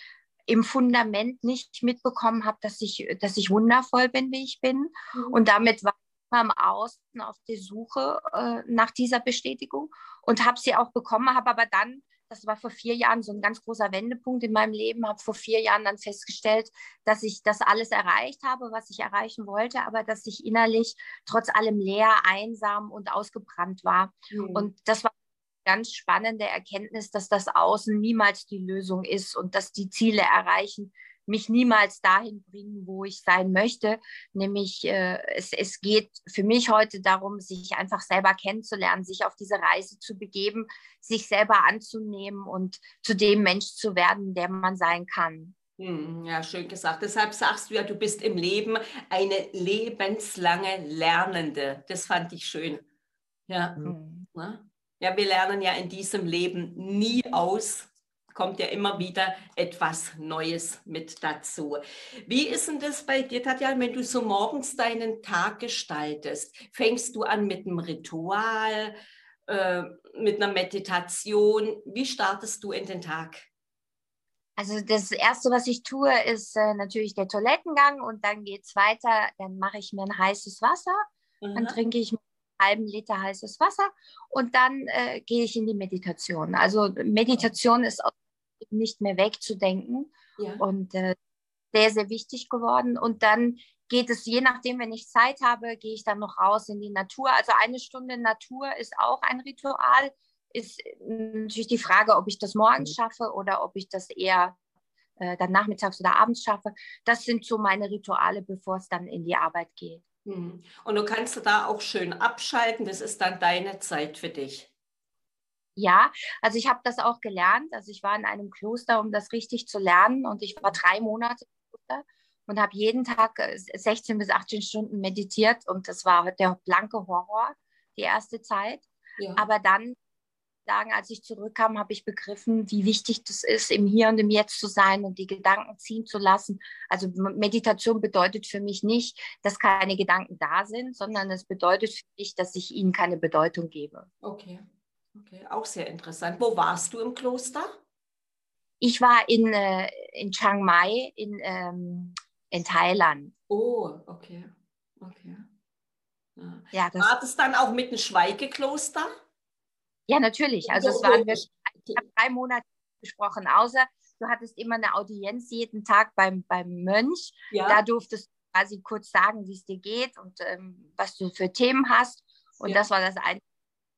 im 0.45 0.63
Fundament 0.63 1.43
nicht 1.43 1.81
mitbekommen 1.83 2.45
habe, 2.45 2.57
dass 2.61 2.81
ich, 2.81 3.07
dass 3.19 3.37
ich 3.37 3.49
wundervoll 3.49 4.09
bin, 4.09 4.31
wie 4.31 4.43
ich 4.43 4.59
bin. 4.61 4.89
Mhm. 5.13 5.25
Und 5.31 5.47
damit 5.47 5.83
war 5.83 5.93
ich 5.93 6.37
am 6.37 6.51
Außen 6.51 7.21
auf 7.21 7.37
der 7.47 7.57
Suche 7.57 8.19
äh, 8.33 8.63
nach 8.67 8.91
dieser 8.91 9.19
Bestätigung 9.19 9.89
und 10.23 10.45
habe 10.45 10.59
sie 10.59 10.75
auch 10.75 10.91
bekommen, 10.91 11.33
habe 11.35 11.49
aber 11.49 11.65
dann, 11.65 12.03
das 12.31 12.47
war 12.47 12.55
vor 12.55 12.69
vier 12.69 12.95
Jahren 12.95 13.23
so 13.23 13.33
ein 13.33 13.41
ganz 13.41 13.61
großer 13.61 13.91
Wendepunkt 13.91 14.41
in 14.45 14.53
meinem 14.53 14.71
Leben, 14.71 15.05
habe 15.05 15.19
vor 15.19 15.33
vier 15.33 15.59
Jahren 15.59 15.83
dann 15.83 15.97
festgestellt, 15.97 16.71
dass 17.03 17.23
ich 17.23 17.43
das 17.43 17.59
alles 17.59 17.89
erreicht 17.91 18.41
habe, 18.43 18.71
was 18.71 18.89
ich 18.89 18.99
erreichen 18.99 19.45
wollte, 19.45 19.81
aber 19.81 20.03
dass 20.03 20.25
ich 20.25 20.45
innerlich 20.45 20.95
trotz 21.25 21.49
allem 21.49 21.77
leer, 21.77 22.09
einsam 22.23 22.89
und 22.89 23.11
ausgebrannt 23.11 23.83
war. 23.83 24.13
Mhm. 24.29 24.55
Und 24.55 24.79
das 24.85 25.03
war 25.03 25.11
ganz 25.65 25.91
spannende 25.91 26.45
Erkenntnis, 26.45 27.11
dass 27.11 27.27
das 27.27 27.49
Außen 27.49 27.99
niemals 27.99 28.45
die 28.45 28.59
Lösung 28.59 29.03
ist 29.03 29.35
und 29.35 29.53
dass 29.53 29.73
die 29.73 29.89
Ziele 29.89 30.21
erreichen 30.21 30.93
mich 31.25 31.49
niemals 31.49 32.01
dahin 32.01 32.43
bringen, 32.49 32.85
wo 32.85 33.05
ich 33.05 33.21
sein 33.21 33.51
möchte. 33.51 33.99
Nämlich 34.33 34.83
äh, 34.85 35.19
es, 35.35 35.53
es 35.53 35.79
geht 35.79 36.11
für 36.27 36.43
mich 36.43 36.69
heute 36.69 37.01
darum, 37.01 37.39
sich 37.39 37.73
einfach 37.73 38.01
selber 38.01 38.33
kennenzulernen, 38.33 39.03
sich 39.03 39.25
auf 39.25 39.35
diese 39.35 39.55
Reise 39.55 39.99
zu 39.99 40.17
begeben, 40.17 40.67
sich 40.99 41.27
selber 41.27 41.65
anzunehmen 41.67 42.47
und 42.47 42.79
zu 43.03 43.15
dem 43.15 43.43
Mensch 43.43 43.73
zu 43.73 43.95
werden, 43.95 44.33
der 44.33 44.49
man 44.49 44.75
sein 44.75 45.05
kann. 45.05 45.55
Hm, 45.79 46.25
ja, 46.25 46.43
schön 46.43 46.67
gesagt. 46.67 47.01
Deshalb 47.01 47.33
sagst 47.33 47.69
du 47.69 47.75
ja, 47.75 47.83
du 47.83 47.95
bist 47.95 48.21
im 48.21 48.37
Leben 48.37 48.77
eine 49.09 49.49
lebenslange 49.53 50.85
Lernende. 50.85 51.83
Das 51.87 52.05
fand 52.05 52.33
ich 52.33 52.45
schön. 52.45 52.79
Ja. 53.47 53.75
Mhm. 53.75 54.27
Ja, 54.99 55.17
wir 55.17 55.25
lernen 55.25 55.61
ja 55.61 55.73
in 55.73 55.89
diesem 55.89 56.27
Leben 56.27 56.73
nie 56.75 57.23
aus. 57.31 57.90
Kommt 58.33 58.59
ja 58.59 58.67
immer 58.67 58.99
wieder 58.99 59.35
etwas 59.55 60.11
Neues 60.17 60.79
mit 60.85 61.23
dazu. 61.23 61.77
Wie 62.27 62.47
ist 62.47 62.67
denn 62.67 62.79
das 62.79 63.05
bei 63.05 63.21
dir, 63.21 63.43
Tatjana, 63.43 63.79
wenn 63.79 63.93
du 63.93 64.03
so 64.03 64.21
morgens 64.21 64.75
deinen 64.75 65.21
Tag 65.21 65.59
gestaltest? 65.59 66.55
Fängst 66.73 67.15
du 67.15 67.23
an 67.23 67.47
mit 67.47 67.65
einem 67.65 67.79
Ritual, 67.79 68.95
äh, 69.47 69.83
mit 70.15 70.41
einer 70.41 70.51
Meditation? 70.51 71.81
Wie 71.85 72.05
startest 72.05 72.63
du 72.63 72.71
in 72.71 72.85
den 72.85 73.01
Tag? 73.01 73.35
Also 74.55 74.79
das 74.81 75.11
Erste, 75.11 75.49
was 75.49 75.67
ich 75.67 75.83
tue, 75.83 76.11
ist 76.25 76.55
äh, 76.55 76.73
natürlich 76.75 77.15
der 77.15 77.27
Toilettengang 77.27 78.01
und 78.01 78.23
dann 78.23 78.43
geht 78.43 78.63
es 78.63 78.75
weiter. 78.75 79.29
Dann 79.37 79.57
mache 79.57 79.79
ich 79.79 79.93
mir 79.93 80.03
ein 80.03 80.17
heißes 80.17 80.61
Wasser, 80.61 80.95
mhm. 81.41 81.55
dann 81.55 81.67
trinke 81.67 81.97
ich 81.97 82.15
halben 82.61 82.87
Liter 82.87 83.21
heißes 83.21 83.59
Wasser 83.59 83.89
und 84.29 84.55
dann 84.55 84.87
äh, 84.87 85.21
gehe 85.21 85.43
ich 85.43 85.55
in 85.55 85.67
die 85.67 85.73
Meditation. 85.73 86.55
Also 86.55 86.89
Meditation 87.03 87.83
ist 87.83 88.03
auch 88.03 88.11
nicht 88.69 89.01
mehr 89.01 89.17
wegzudenken 89.17 90.13
ja. 90.37 90.53
und 90.59 90.93
äh, 90.93 91.15
sehr, 91.73 91.89
sehr 91.89 92.09
wichtig 92.09 92.49
geworden. 92.49 92.97
Und 92.97 93.23
dann 93.23 93.57
geht 93.89 94.09
es, 94.09 94.25
je 94.25 94.41
nachdem, 94.41 94.79
wenn 94.79 94.93
ich 94.93 95.09
Zeit 95.09 95.41
habe, 95.41 95.77
gehe 95.77 95.93
ich 95.93 96.03
dann 96.03 96.19
noch 96.19 96.37
raus 96.37 96.69
in 96.69 96.79
die 96.79 96.89
Natur. 96.91 97.29
Also 97.33 97.51
eine 97.61 97.79
Stunde 97.79 98.17
Natur 98.17 98.75
ist 98.77 98.93
auch 98.97 99.21
ein 99.21 99.41
Ritual. 99.41 100.11
Ist 100.53 100.81
natürlich 100.99 101.67
die 101.67 101.77
Frage, 101.77 102.15
ob 102.15 102.27
ich 102.27 102.37
das 102.39 102.55
morgens 102.55 102.91
mhm. 102.91 103.01
schaffe 103.01 103.33
oder 103.33 103.63
ob 103.63 103.75
ich 103.75 103.89
das 103.89 104.09
eher 104.09 104.57
äh, 105.19 105.37
dann 105.37 105.51
nachmittags 105.51 105.99
oder 105.99 106.17
abends 106.17 106.43
schaffe. 106.43 106.73
Das 107.05 107.23
sind 107.23 107.45
so 107.45 107.57
meine 107.57 107.89
Rituale, 107.89 108.41
bevor 108.41 108.77
es 108.77 108.87
dann 108.87 109.07
in 109.07 109.23
die 109.23 109.35
Arbeit 109.35 109.69
geht. 109.75 110.03
Hm. 110.25 110.63
Und 110.83 110.95
du 110.95 111.05
kannst 111.05 111.43
da 111.45 111.65
auch 111.65 111.81
schön 111.81 112.13
abschalten, 112.13 112.85
das 112.85 113.01
ist 113.01 113.21
dann 113.21 113.39
deine 113.39 113.79
Zeit 113.79 114.17
für 114.17 114.29
dich. 114.29 114.71
Ja, 115.75 116.11
also 116.41 116.57
ich 116.57 116.67
habe 116.67 116.81
das 116.83 116.99
auch 116.99 117.21
gelernt. 117.21 117.73
Also 117.73 117.91
ich 117.91 118.03
war 118.03 118.15
in 118.15 118.25
einem 118.25 118.51
Kloster, 118.51 118.99
um 118.99 119.11
das 119.11 119.31
richtig 119.31 119.67
zu 119.67 119.79
lernen 119.79 120.25
und 120.25 120.43
ich 120.43 120.55
war 120.61 120.71
drei 120.71 120.99
Monate 120.99 121.45
im 121.45 121.69
Kloster 121.69 122.05
und 122.45 122.59
habe 122.59 122.75
jeden 122.75 123.03
Tag 123.03 123.37
16 123.73 124.15
äh, 124.15 124.19
bis 124.19 124.29
18 124.29 124.61
Stunden 124.61 124.99
meditiert 124.99 125.67
und 125.67 125.87
das 125.87 126.03
war 126.05 126.31
der 126.31 126.59
blanke 126.65 126.97
Horror 127.07 127.55
die 127.97 128.01
erste 128.01 128.41
Zeit. 128.41 128.83
Ja. 129.17 129.33
Aber 129.37 129.59
dann 129.59 129.95
sagen, 130.65 130.91
als 130.93 131.09
ich 131.09 131.23
zurückkam, 131.23 131.77
habe 131.77 131.93
ich 131.93 132.05
begriffen, 132.05 132.69
wie 132.69 132.85
wichtig 132.85 133.23
das 133.23 133.43
ist, 133.43 133.71
im 133.71 133.87
Hier 133.87 134.09
und 134.09 134.17
im 134.19 134.29
Jetzt 134.29 134.59
zu 134.59 134.67
sein 134.67 135.03
und 135.03 135.17
die 135.17 135.27
Gedanken 135.27 135.77
ziehen 135.77 136.05
zu 136.05 136.17
lassen. 136.17 136.59
Also 136.89 137.07
Meditation 137.15 138.01
bedeutet 138.01 138.47
für 138.47 138.59
mich 138.59 138.83
nicht, 138.83 139.19
dass 139.41 139.59
keine 139.59 139.97
Gedanken 139.97 140.37
da 140.37 140.65
sind, 140.65 140.95
sondern 140.95 141.31
es 141.31 141.45
bedeutet 141.45 141.93
für 141.93 142.05
mich, 142.17 142.35
dass 142.35 142.55
ich 142.55 142.71
ihnen 142.71 142.91
keine 142.91 143.17
Bedeutung 143.17 143.69
gebe. 143.69 144.09
Okay, 144.21 144.59
okay, 145.17 145.45
auch 145.49 145.65
sehr 145.65 145.87
interessant. 145.87 146.39
Wo 146.39 146.55
warst 146.55 146.93
du 146.93 146.99
im 146.99 147.13
Kloster? 147.15 147.63
Ich 148.79 149.01
war 149.01 149.27
in, 149.27 149.53
äh, 149.53 149.89
in 150.13 150.31
Chiang 150.31 150.63
Mai 150.63 151.13
in, 151.15 151.39
ähm, 151.43 152.15
in 152.49 152.63
Thailand. 152.63 153.33
Oh, 153.47 153.99
okay, 154.07 154.45
okay. 154.99 155.37
Ja. 156.35 156.63
Ja, 156.71 156.89
das 156.89 157.01
war 157.01 157.19
das 157.19 157.35
dann 157.35 157.53
auch 157.53 157.73
mit 157.73 157.89
einem 157.89 157.97
Schweigekloster? 157.97 159.05
Ja, 160.07 160.19
natürlich. 160.19 160.69
Also 160.69 160.89
es 160.89 161.01
waren 161.03 161.25
wir, 161.25 161.33
ich 161.33 161.49
habe 161.97 162.09
drei 162.15 162.29
Monate 162.29 162.65
gesprochen, 163.01 163.47
außer 163.47 163.85
du 164.19 164.27
hattest 164.27 164.57
immer 164.57 164.75
eine 164.75 164.93
Audienz 164.95 165.49
jeden 165.49 165.83
Tag 165.83 166.13
beim, 166.15 166.43
beim 166.47 166.83
Mönch. 166.83 167.31
Ja. 167.51 167.67
Da 167.67 167.81
durftest 167.81 168.27
du 168.27 168.59
quasi 168.59 168.81
kurz 168.81 169.09
sagen, 169.09 169.47
wie 169.47 169.53
es 169.53 169.65
dir 169.65 169.77
geht 169.77 170.17
und 170.17 170.37
ähm, 170.41 170.93
was 170.97 171.17
du 171.17 171.29
für 171.29 171.51
Themen 171.51 171.89
hast. 171.89 172.23
Und 172.59 172.69
ja. 172.69 172.75
das 172.75 172.89
war 172.89 172.99
das 172.99 173.15
Einzige, 173.17 173.41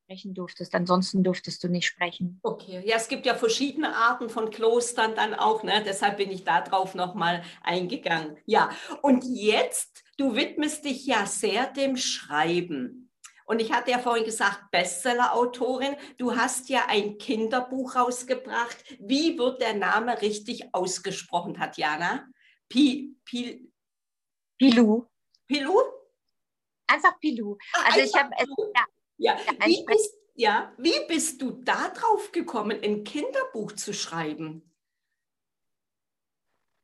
sprechen 0.04 0.34
durftest. 0.34 0.74
Ansonsten 0.74 1.24
durftest 1.24 1.62
du 1.64 1.68
nicht 1.68 1.86
sprechen. 1.86 2.40
Okay, 2.42 2.82
ja, 2.84 2.96
es 2.96 3.08
gibt 3.08 3.26
ja 3.26 3.34
verschiedene 3.34 3.94
Arten 3.94 4.28
von 4.28 4.50
Klostern 4.50 5.14
dann 5.14 5.34
auch, 5.34 5.62
ne? 5.62 5.82
deshalb 5.84 6.18
bin 6.18 6.30
ich 6.30 6.44
darauf 6.44 6.94
nochmal 6.94 7.42
eingegangen. 7.62 8.36
Ja, 8.44 8.70
und 9.02 9.24
jetzt, 9.24 10.04
du 10.16 10.34
widmest 10.34 10.84
dich 10.84 11.06
ja 11.06 11.26
sehr 11.26 11.66
dem 11.66 11.96
Schreiben. 11.96 13.03
Und 13.46 13.60
ich 13.60 13.72
hatte 13.72 13.90
ja 13.90 13.98
vorhin 13.98 14.24
gesagt, 14.24 14.70
Bestseller-Autorin. 14.70 15.96
Du 16.16 16.34
hast 16.34 16.68
ja 16.68 16.86
ein 16.88 17.18
Kinderbuch 17.18 17.94
rausgebracht. 17.94 18.76
Wie 18.98 19.38
wird 19.38 19.60
der 19.60 19.74
Name 19.74 20.20
richtig 20.22 20.74
ausgesprochen, 20.74 21.54
Tatjana? 21.54 22.26
Pi, 22.68 23.14
Pi, 23.24 23.70
Pilou. 24.58 25.06
Pilou? 25.46 25.82
Einfach 26.86 27.18
Pilou. 27.20 27.56
Ah, 27.74 27.86
also 27.86 28.00
ich 28.00 28.14
habe 28.14 28.30
ja, 29.18 29.36
ja. 29.36 29.36
Wie 29.64 29.84
bist, 29.84 30.14
ja, 30.34 30.72
wie 30.78 31.06
bist 31.06 31.40
du 31.42 31.52
da 31.52 31.88
drauf 31.90 32.32
gekommen, 32.32 32.80
ein 32.82 33.04
Kinderbuch 33.04 33.72
zu 33.72 33.92
schreiben? 33.92 34.70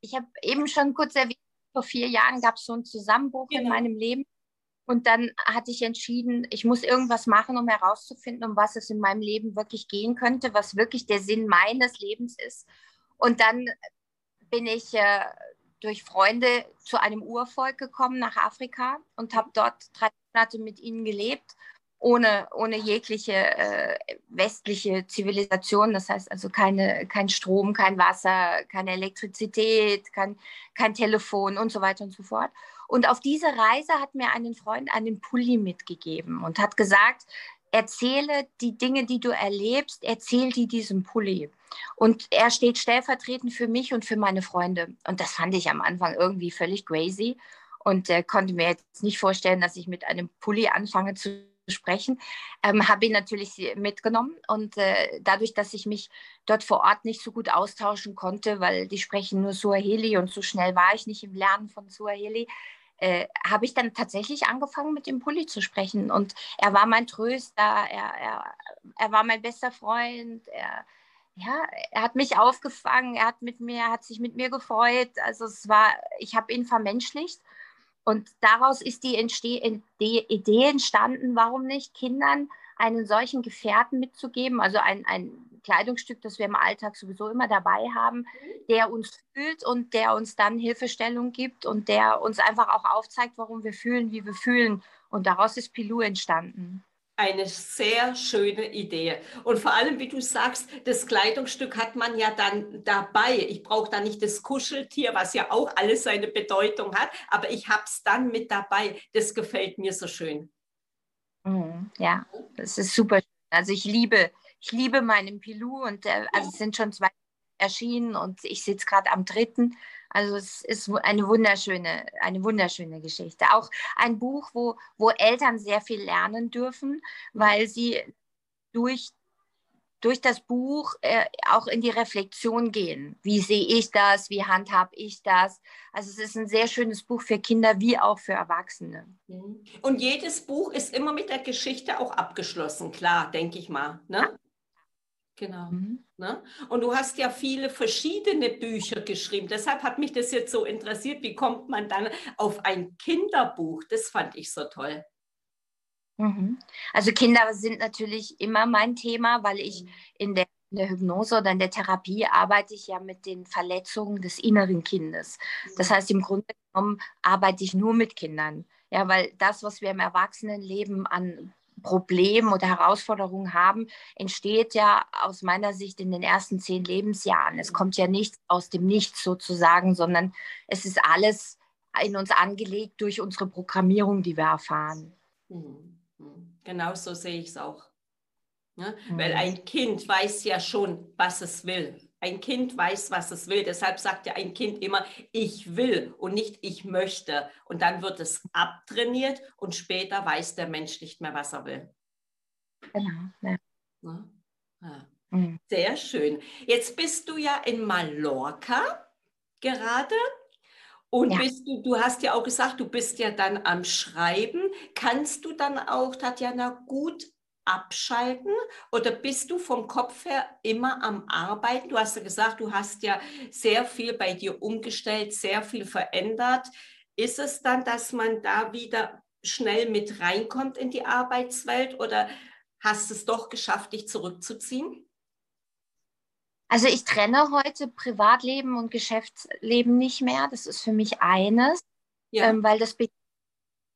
Ich 0.01 0.15
habe 0.15 0.27
eben 0.41 0.67
schon 0.67 0.93
kurz 0.93 1.15
erwähnt, 1.15 1.39
vor 1.73 1.83
vier 1.83 2.07
Jahren 2.07 2.41
gab 2.41 2.55
es 2.55 2.65
so 2.65 2.73
einen 2.73 2.85
Zusammenbruch 2.85 3.47
genau. 3.47 3.63
in 3.63 3.69
meinem 3.69 3.95
Leben. 3.95 4.25
Und 4.91 5.07
dann 5.07 5.31
hatte 5.45 5.71
ich 5.71 5.83
entschieden, 5.83 6.45
ich 6.49 6.65
muss 6.65 6.83
irgendwas 6.83 7.25
machen, 7.25 7.57
um 7.57 7.65
herauszufinden, 7.69 8.43
um 8.49 8.57
was 8.57 8.75
es 8.75 8.89
in 8.89 8.99
meinem 8.99 9.21
Leben 9.21 9.55
wirklich 9.55 9.87
gehen 9.87 10.15
könnte, 10.15 10.53
was 10.53 10.75
wirklich 10.75 11.05
der 11.05 11.19
Sinn 11.19 11.47
meines 11.47 12.01
Lebens 12.01 12.35
ist. 12.45 12.67
Und 13.17 13.39
dann 13.39 13.67
bin 14.49 14.67
ich 14.67 14.93
äh, 14.93 15.21
durch 15.79 16.03
Freunde 16.03 16.65
zu 16.83 16.99
einem 16.99 17.23
Urvolk 17.23 17.77
gekommen 17.77 18.19
nach 18.19 18.35
Afrika 18.35 18.97
und 19.15 19.33
habe 19.33 19.49
dort 19.53 19.75
drei 19.93 20.09
Monate 20.33 20.59
mit 20.59 20.81
ihnen 20.81 21.05
gelebt, 21.05 21.55
ohne, 21.97 22.49
ohne 22.53 22.75
jegliche 22.75 23.31
äh, 23.31 23.97
westliche 24.27 25.07
Zivilisation. 25.07 25.93
Das 25.93 26.09
heißt 26.09 26.29
also 26.29 26.49
keine, 26.49 27.07
kein 27.07 27.29
Strom, 27.29 27.71
kein 27.71 27.97
Wasser, 27.97 28.65
keine 28.65 28.91
Elektrizität, 28.91 30.11
kein, 30.11 30.37
kein 30.75 30.93
Telefon 30.93 31.57
und 31.57 31.71
so 31.71 31.79
weiter 31.79 32.03
und 32.03 32.11
so 32.11 32.23
fort. 32.23 32.51
Und 32.91 33.07
auf 33.07 33.21
diese 33.21 33.45
Reise 33.45 33.93
hat 34.01 34.15
mir 34.15 34.33
einen 34.33 34.53
Freund 34.53 34.93
einen 34.93 35.21
Pulli 35.21 35.57
mitgegeben 35.57 36.43
und 36.43 36.59
hat 36.59 36.75
gesagt, 36.75 37.25
erzähle 37.71 38.49
die 38.59 38.77
Dinge, 38.77 39.05
die 39.05 39.21
du 39.21 39.29
erlebst, 39.29 40.03
erzähl 40.03 40.51
die 40.51 40.67
diesem 40.67 41.03
Pulli. 41.03 41.49
Und 41.95 42.27
er 42.31 42.51
steht 42.51 42.77
stellvertretend 42.77 43.53
für 43.53 43.69
mich 43.69 43.93
und 43.93 44.03
für 44.03 44.17
meine 44.17 44.41
Freunde. 44.41 44.93
Und 45.07 45.21
das 45.21 45.31
fand 45.31 45.55
ich 45.55 45.69
am 45.69 45.79
Anfang 45.79 46.15
irgendwie 46.15 46.51
völlig 46.51 46.85
crazy 46.85 47.37
und 47.79 48.09
äh, 48.09 48.23
konnte 48.23 48.53
mir 48.53 48.67
jetzt 48.67 49.03
nicht 49.03 49.19
vorstellen, 49.19 49.61
dass 49.61 49.77
ich 49.77 49.87
mit 49.87 50.05
einem 50.05 50.27
Pulli 50.41 50.67
anfange 50.67 51.13
zu 51.13 51.45
sprechen. 51.69 52.19
Ähm, 52.61 52.89
habe 52.89 53.05
ihn 53.05 53.13
natürlich 53.13 53.73
mitgenommen 53.77 54.35
und 54.49 54.75
äh, 54.75 55.21
dadurch, 55.21 55.53
dass 55.53 55.73
ich 55.73 55.85
mich 55.85 56.09
dort 56.45 56.65
vor 56.65 56.81
Ort 56.81 57.05
nicht 57.05 57.21
so 57.21 57.31
gut 57.31 57.53
austauschen 57.53 58.15
konnte, 58.15 58.59
weil 58.59 58.89
die 58.89 58.97
sprechen 58.97 59.43
nur 59.43 59.53
Suaheli 59.53 60.17
und 60.17 60.29
so 60.29 60.41
schnell 60.41 60.75
war 60.75 60.93
ich 60.93 61.07
nicht 61.07 61.23
im 61.23 61.35
Lernen 61.35 61.69
von 61.69 61.87
Suaheli, 61.87 62.47
äh, 63.01 63.27
habe 63.43 63.65
ich 63.65 63.73
dann 63.73 63.93
tatsächlich 63.93 64.45
angefangen, 64.45 64.93
mit 64.93 65.07
dem 65.07 65.19
Pulli 65.19 65.47
zu 65.47 65.59
sprechen. 65.61 66.11
Und 66.11 66.35
er 66.57 66.71
war 66.71 66.85
mein 66.85 67.07
Tröster, 67.07 67.61
er, 67.61 68.13
er, 68.19 68.53
er 68.97 69.11
war 69.11 69.23
mein 69.23 69.41
bester 69.41 69.71
Freund, 69.71 70.47
er, 70.47 70.85
ja, 71.35 71.63
er 71.91 72.03
hat 72.03 72.15
mich 72.15 72.37
aufgefangen, 72.37 73.15
er 73.15 73.25
hat 73.25 73.41
mit 73.41 73.59
mir, 73.59 73.89
hat 73.89 74.03
sich 74.03 74.19
mit 74.19 74.35
mir 74.35 74.51
gefreut. 74.51 75.09
Also 75.25 75.45
es 75.45 75.67
war, 75.67 75.87
ich 76.19 76.35
habe 76.35 76.53
ihn 76.53 76.65
vermenschlicht. 76.65 77.41
Und 78.03 78.29
daraus 78.39 78.81
ist 78.81 79.03
die, 79.03 79.15
die 79.99 80.25
Idee 80.29 80.65
entstanden, 80.65 81.35
warum 81.35 81.65
nicht 81.65 81.95
Kindern 81.95 82.49
einen 82.81 83.05
solchen 83.05 83.43
Gefährten 83.43 83.99
mitzugeben, 83.99 84.59
also 84.59 84.79
ein, 84.79 85.05
ein 85.05 85.31
Kleidungsstück, 85.63 86.19
das 86.21 86.39
wir 86.39 86.47
im 86.47 86.55
Alltag 86.55 86.95
sowieso 86.95 87.29
immer 87.29 87.47
dabei 87.47 87.87
haben, 87.95 88.25
der 88.67 88.91
uns 88.91 89.19
fühlt 89.33 89.63
und 89.63 89.93
der 89.93 90.15
uns 90.15 90.35
dann 90.35 90.57
Hilfestellung 90.57 91.31
gibt 91.31 91.67
und 91.67 91.87
der 91.87 92.21
uns 92.21 92.39
einfach 92.39 92.69
auch 92.69 92.85
aufzeigt, 92.85 93.33
warum 93.35 93.63
wir 93.63 93.73
fühlen, 93.73 94.11
wie 94.11 94.25
wir 94.25 94.33
fühlen. 94.33 94.81
Und 95.09 95.27
daraus 95.27 95.57
ist 95.57 95.73
Pilou 95.73 96.01
entstanden. 96.01 96.83
Eine 97.17 97.45
sehr 97.45 98.15
schöne 98.15 98.73
Idee. 98.73 99.17
Und 99.43 99.59
vor 99.59 99.73
allem, 99.73 99.99
wie 99.99 100.07
du 100.07 100.19
sagst, 100.19 100.67
das 100.85 101.05
Kleidungsstück 101.05 101.77
hat 101.77 101.95
man 101.95 102.17
ja 102.17 102.31
dann 102.31 102.83
dabei. 102.83 103.45
Ich 103.47 103.61
brauche 103.61 103.91
da 103.91 103.99
nicht 103.99 104.23
das 104.23 104.41
Kuscheltier, 104.41 105.13
was 105.13 105.35
ja 105.35 105.51
auch 105.51 105.71
alles 105.75 106.03
seine 106.03 106.27
Bedeutung 106.27 106.95
hat, 106.95 107.11
aber 107.29 107.51
ich 107.51 107.67
habe 107.67 107.83
es 107.85 108.01
dann 108.01 108.29
mit 108.29 108.49
dabei. 108.49 108.99
Das 109.13 109.35
gefällt 109.35 109.77
mir 109.77 109.93
so 109.93 110.07
schön. 110.07 110.51
Mhm, 111.45 111.91
ja, 111.97 112.25
das 112.55 112.77
ist 112.77 112.93
super. 112.95 113.21
Also 113.49 113.73
ich 113.73 113.83
liebe, 113.85 114.31
ich 114.59 114.71
liebe 114.71 115.01
meinen 115.01 115.39
Pilou 115.39 115.83
und 115.83 116.05
äh, 116.05 116.25
also 116.33 116.49
es 116.49 116.57
sind 116.57 116.75
schon 116.75 116.91
zwei 116.93 117.09
erschienen 117.57 118.15
und 118.15 118.43
ich 118.43 118.63
sitze 118.63 118.85
gerade 118.85 119.11
am 119.11 119.25
dritten. 119.25 119.75
Also 120.09 120.35
es 120.35 120.61
ist 120.63 120.89
eine 121.03 121.27
wunderschöne, 121.27 122.05
eine 122.21 122.43
wunderschöne 122.43 123.01
Geschichte. 123.01 123.45
Auch 123.53 123.69
ein 123.95 124.19
Buch, 124.19 124.49
wo, 124.53 124.77
wo 124.97 125.09
Eltern 125.11 125.57
sehr 125.59 125.81
viel 125.81 126.01
lernen 126.03 126.51
dürfen, 126.51 127.01
weil 127.33 127.67
sie 127.67 128.01
durch 128.73 129.11
durch 130.01 130.19
das 130.19 130.41
Buch 130.41 130.95
äh, 131.01 131.25
auch 131.49 131.67
in 131.67 131.81
die 131.81 131.89
Reflexion 131.89 132.71
gehen. 132.71 133.17
Wie 133.21 133.39
sehe 133.39 133.65
ich 133.65 133.91
das? 133.91 134.29
Wie 134.29 134.43
handhab 134.43 134.89
ich 134.93 135.21
das? 135.23 135.61
Also 135.93 136.09
es 136.09 136.17
ist 136.17 136.35
ein 136.35 136.47
sehr 136.47 136.67
schönes 136.67 137.03
Buch 137.03 137.21
für 137.21 137.39
Kinder 137.39 137.79
wie 137.79 137.97
auch 137.97 138.19
für 138.19 138.33
Erwachsene. 138.33 139.07
Mhm. 139.27 139.63
Und 139.81 140.01
jedes 140.01 140.41
Buch 140.41 140.73
ist 140.73 140.93
immer 140.93 141.13
mit 141.13 141.29
der 141.29 141.39
Geschichte 141.39 141.99
auch 141.99 142.11
abgeschlossen, 142.11 142.91
klar, 142.91 143.31
denke 143.31 143.59
ich 143.59 143.69
mal. 143.69 144.01
Ne? 144.07 144.37
Genau. 145.35 145.71
Mhm. 145.71 146.03
Ne? 146.17 146.43
Und 146.69 146.81
du 146.81 146.93
hast 146.95 147.17
ja 147.17 147.29
viele 147.29 147.69
verschiedene 147.69 148.49
Bücher 148.49 149.01
geschrieben. 149.01 149.47
Deshalb 149.47 149.81
hat 149.81 149.97
mich 149.97 150.11
das 150.11 150.31
jetzt 150.31 150.51
so 150.51 150.65
interessiert. 150.65 151.23
Wie 151.23 151.35
kommt 151.35 151.69
man 151.69 151.89
dann 151.89 152.09
auf 152.37 152.63
ein 152.65 152.97
Kinderbuch? 152.97 153.83
Das 153.89 154.09
fand 154.09 154.35
ich 154.35 154.53
so 154.53 154.65
toll. 154.65 155.03
Mhm. 156.21 156.59
Also 156.93 157.11
Kinder 157.11 157.53
sind 157.53 157.79
natürlich 157.79 158.39
immer 158.39 158.65
mein 158.65 158.95
Thema, 158.95 159.43
weil 159.43 159.59
ich 159.59 159.83
mhm. 159.83 159.89
in 160.17 160.35
der, 160.35 160.45
in 160.69 160.77
der, 160.77 160.89
Hypnose 160.89 161.39
oder 161.39 161.51
in 161.51 161.59
der 161.59 161.71
Therapie 161.71 162.25
arbeite 162.25 162.75
ich 162.75 162.87
ja 162.87 162.99
mit 162.99 163.25
den 163.25 163.45
Verletzungen 163.45 164.21
des 164.21 164.39
inneren 164.39 164.83
Kindes. 164.83 165.39
Das 165.77 165.89
mhm. 165.89 165.93
heißt, 165.95 166.11
im 166.11 166.21
Grunde 166.21 166.53
genommen 166.71 166.99
arbeite 167.21 167.63
ich 167.63 167.73
nur 167.73 167.93
mit 167.93 168.15
Kindern. 168.15 168.65
Ja, 168.91 169.07
weil 169.07 169.31
das, 169.37 169.63
was 169.63 169.81
wir 169.81 169.89
im 169.91 169.99
Erwachsenenleben 169.99 171.07
an 171.07 171.53
Problemen 171.81 172.53
oder 172.53 172.67
Herausforderungen 172.67 173.53
haben, 173.53 173.87
entsteht 174.15 174.75
ja 174.75 175.05
aus 175.23 175.41
meiner 175.41 175.73
Sicht 175.73 175.99
in 175.99 176.11
den 176.11 176.21
ersten 176.21 176.59
zehn 176.59 176.83
Lebensjahren. 176.83 177.57
Es 177.57 177.73
kommt 177.73 177.97
ja 177.97 178.07
nichts 178.07 178.39
aus 178.47 178.69
dem 178.69 178.85
Nichts 178.85 179.23
sozusagen, 179.23 179.95
sondern 179.95 180.33
es 180.67 180.85
ist 180.85 180.99
alles 181.03 181.57
in 182.03 182.15
uns 182.15 182.29
angelegt 182.31 183.01
durch 183.01 183.21
unsere 183.21 183.47
Programmierung, 183.47 184.21
die 184.21 184.37
wir 184.37 184.45
erfahren. 184.45 185.13
Mhm. 185.49 186.00
Genau 186.63 186.95
so 186.95 187.13
sehe 187.13 187.39
ich 187.39 187.49
es 187.49 187.57
auch. 187.57 187.91
Ja? 188.77 188.93
Mhm. 189.09 189.17
Weil 189.17 189.33
ein 189.33 189.65
Kind 189.65 190.07
weiß 190.07 190.43
ja 190.43 190.59
schon, 190.59 191.13
was 191.17 191.41
es 191.41 191.65
will. 191.65 192.09
Ein 192.19 192.39
Kind 192.39 192.77
weiß, 192.77 193.09
was 193.11 193.31
es 193.31 193.47
will. 193.47 193.63
Deshalb 193.63 193.99
sagt 193.99 194.27
ja 194.27 194.33
ein 194.33 194.53
Kind 194.53 194.83
immer, 194.83 195.05
ich 195.31 195.75
will 195.75 196.13
und 196.17 196.33
nicht 196.33 196.59
ich 196.61 196.85
möchte. 196.85 197.49
Und 197.65 197.81
dann 197.81 198.01
wird 198.01 198.19
es 198.19 198.47
abtrainiert 198.53 199.41
und 199.57 199.75
später 199.75 200.25
weiß 200.25 200.55
der 200.55 200.67
Mensch 200.67 201.01
nicht 201.01 201.19
mehr, 201.21 201.33
was 201.33 201.53
er 201.53 201.65
will. 201.65 201.95
Genau. 202.93 203.31
Ja. 203.41 203.57
Ja. 204.03 204.29
Ja. 204.81 205.07
Mhm. 205.31 205.59
Sehr 205.67 205.97
schön. 205.97 206.41
Jetzt 206.67 206.95
bist 206.95 207.27
du 207.27 207.37
ja 207.37 207.61
in 207.65 207.83
Mallorca 207.83 209.07
gerade. 209.61 210.15
Und 211.11 211.31
ja. 211.31 211.39
bist 211.39 211.67
du, 211.67 211.81
du 211.83 211.97
hast 211.97 212.23
ja 212.23 212.33
auch 212.33 212.43
gesagt, 212.43 212.79
du 212.79 212.87
bist 212.87 213.19
ja 213.19 213.31
dann 213.31 213.65
am 213.65 213.83
Schreiben. 213.83 214.61
Kannst 214.95 215.43
du 215.45 215.51
dann 215.51 215.77
auch, 215.77 216.15
Tatjana, 216.15 216.83
gut 216.87 217.25
abschalten 217.65 218.53
oder 218.91 219.11
bist 219.11 219.51
du 219.51 219.59
vom 219.59 219.87
Kopf 219.87 220.25
her 220.25 220.49
immer 220.63 221.03
am 221.03 221.25
Arbeiten? 221.27 221.89
Du 221.89 221.97
hast 221.97 222.15
ja 222.15 222.23
gesagt, 222.23 222.59
du 222.59 222.71
hast 222.71 223.03
ja 223.03 223.19
sehr 223.51 223.85
viel 223.85 224.13
bei 224.13 224.33
dir 224.33 224.61
umgestellt, 224.63 225.33
sehr 225.33 225.61
viel 225.61 225.85
verändert. 225.85 226.65
Ist 227.15 227.39
es 227.39 227.61
dann, 227.61 227.83
dass 227.83 228.13
man 228.13 228.41
da 228.41 228.73
wieder 228.73 229.21
schnell 229.43 229.89
mit 229.89 230.21
reinkommt 230.21 230.77
in 230.77 230.91
die 230.91 231.05
Arbeitswelt 231.05 231.99
oder 231.99 232.29
hast 232.79 233.09
du 233.09 233.13
es 233.13 233.25
doch 233.25 233.49
geschafft, 233.49 233.93
dich 233.93 234.07
zurückzuziehen? 234.07 235.05
Also 236.71 236.87
ich 236.87 237.03
trenne 237.03 237.51
heute 237.51 237.89
Privatleben 237.89 238.77
und 238.77 238.91
Geschäftsleben 238.91 239.97
nicht 239.97 240.21
mehr. 240.21 240.47
Das 240.49 240.65
ist 240.65 240.81
für 240.81 240.93
mich 240.93 241.21
eines, 241.21 241.81
ja. 242.31 242.45
ähm, 242.45 242.63
weil 242.63 242.79
das 242.79 242.95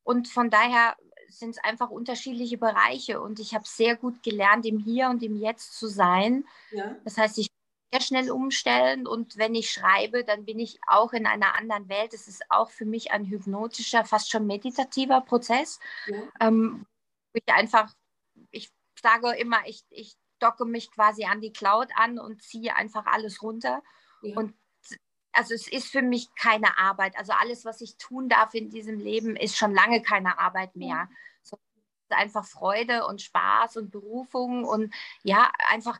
und 0.04 0.28
von 0.28 0.50
daher 0.50 0.98
sind 1.30 1.52
es 1.52 1.64
einfach 1.64 1.90
unterschiedliche 1.90 2.58
Bereiche 2.58 3.22
und 3.22 3.40
ich 3.40 3.56
habe 3.56 3.64
sehr 3.66 3.96
gut 3.96 4.22
gelernt, 4.24 4.66
im 4.66 4.78
Hier 4.78 5.10
und 5.10 5.24
im 5.24 5.40
Jetzt 5.40 5.80
zu 5.80 5.88
sein. 5.88 6.46
Ja. 6.72 6.98
Das 7.06 7.18
heißt, 7.18 7.38
ich 7.38 7.48
sehr 7.94 8.02
schnell 8.02 8.30
umstellen 8.30 9.08
und 9.08 9.38
wenn 9.38 9.56
ich 9.56 9.72
schreibe, 9.72 10.26
dann 10.26 10.44
bin 10.44 10.60
ich 10.60 10.78
auch 10.86 11.14
in 11.14 11.26
einer 11.26 11.56
anderen 11.56 11.88
Welt. 11.88 12.14
Es 12.14 12.28
ist 12.28 12.44
auch 12.50 12.72
für 12.72 12.86
mich 12.86 13.12
ein 13.12 13.26
hypnotischer, 13.26 14.04
fast 14.04 14.30
schon 14.30 14.48
meditativer 14.48 15.22
Prozess. 15.22 15.80
Ja. 16.08 16.24
Ähm, 16.42 16.86
ich 17.32 17.44
einfach, 17.48 17.94
ich 18.52 18.70
sage 19.02 19.34
immer, 19.38 19.66
ich, 19.66 19.86
ich 19.92 20.18
docke 20.40 20.66
mich 20.66 20.92
quasi 20.92 21.26
an 21.26 21.42
die 21.42 21.54
Cloud 21.54 21.90
an 21.96 22.20
und 22.20 22.42
ziehe 22.42 22.76
einfach 22.76 23.06
alles 23.06 23.42
runter. 23.42 23.82
Ja. 24.22 24.36
Und 24.38 24.54
also 25.36 25.54
es 25.54 25.68
ist 25.68 25.88
für 25.92 26.02
mich 26.02 26.34
keine 26.36 26.78
Arbeit. 26.78 27.18
Also 27.18 27.34
alles, 27.34 27.66
was 27.66 27.82
ich 27.82 27.98
tun 27.98 28.30
darf 28.30 28.54
in 28.54 28.70
diesem 28.70 29.00
Leben, 29.00 29.36
ist 29.36 29.58
schon 29.58 29.74
lange 29.74 30.02
keine 30.02 30.40
Arbeit 30.40 30.76
mehr. 30.76 31.10
So, 31.44 31.58
einfach 32.10 32.46
Freude 32.46 33.06
und 33.06 33.22
Spaß 33.22 33.78
und 33.78 33.92
Berufung 33.92 34.64
und 34.64 34.94
ja, 35.24 35.52
einfach, 35.70 36.00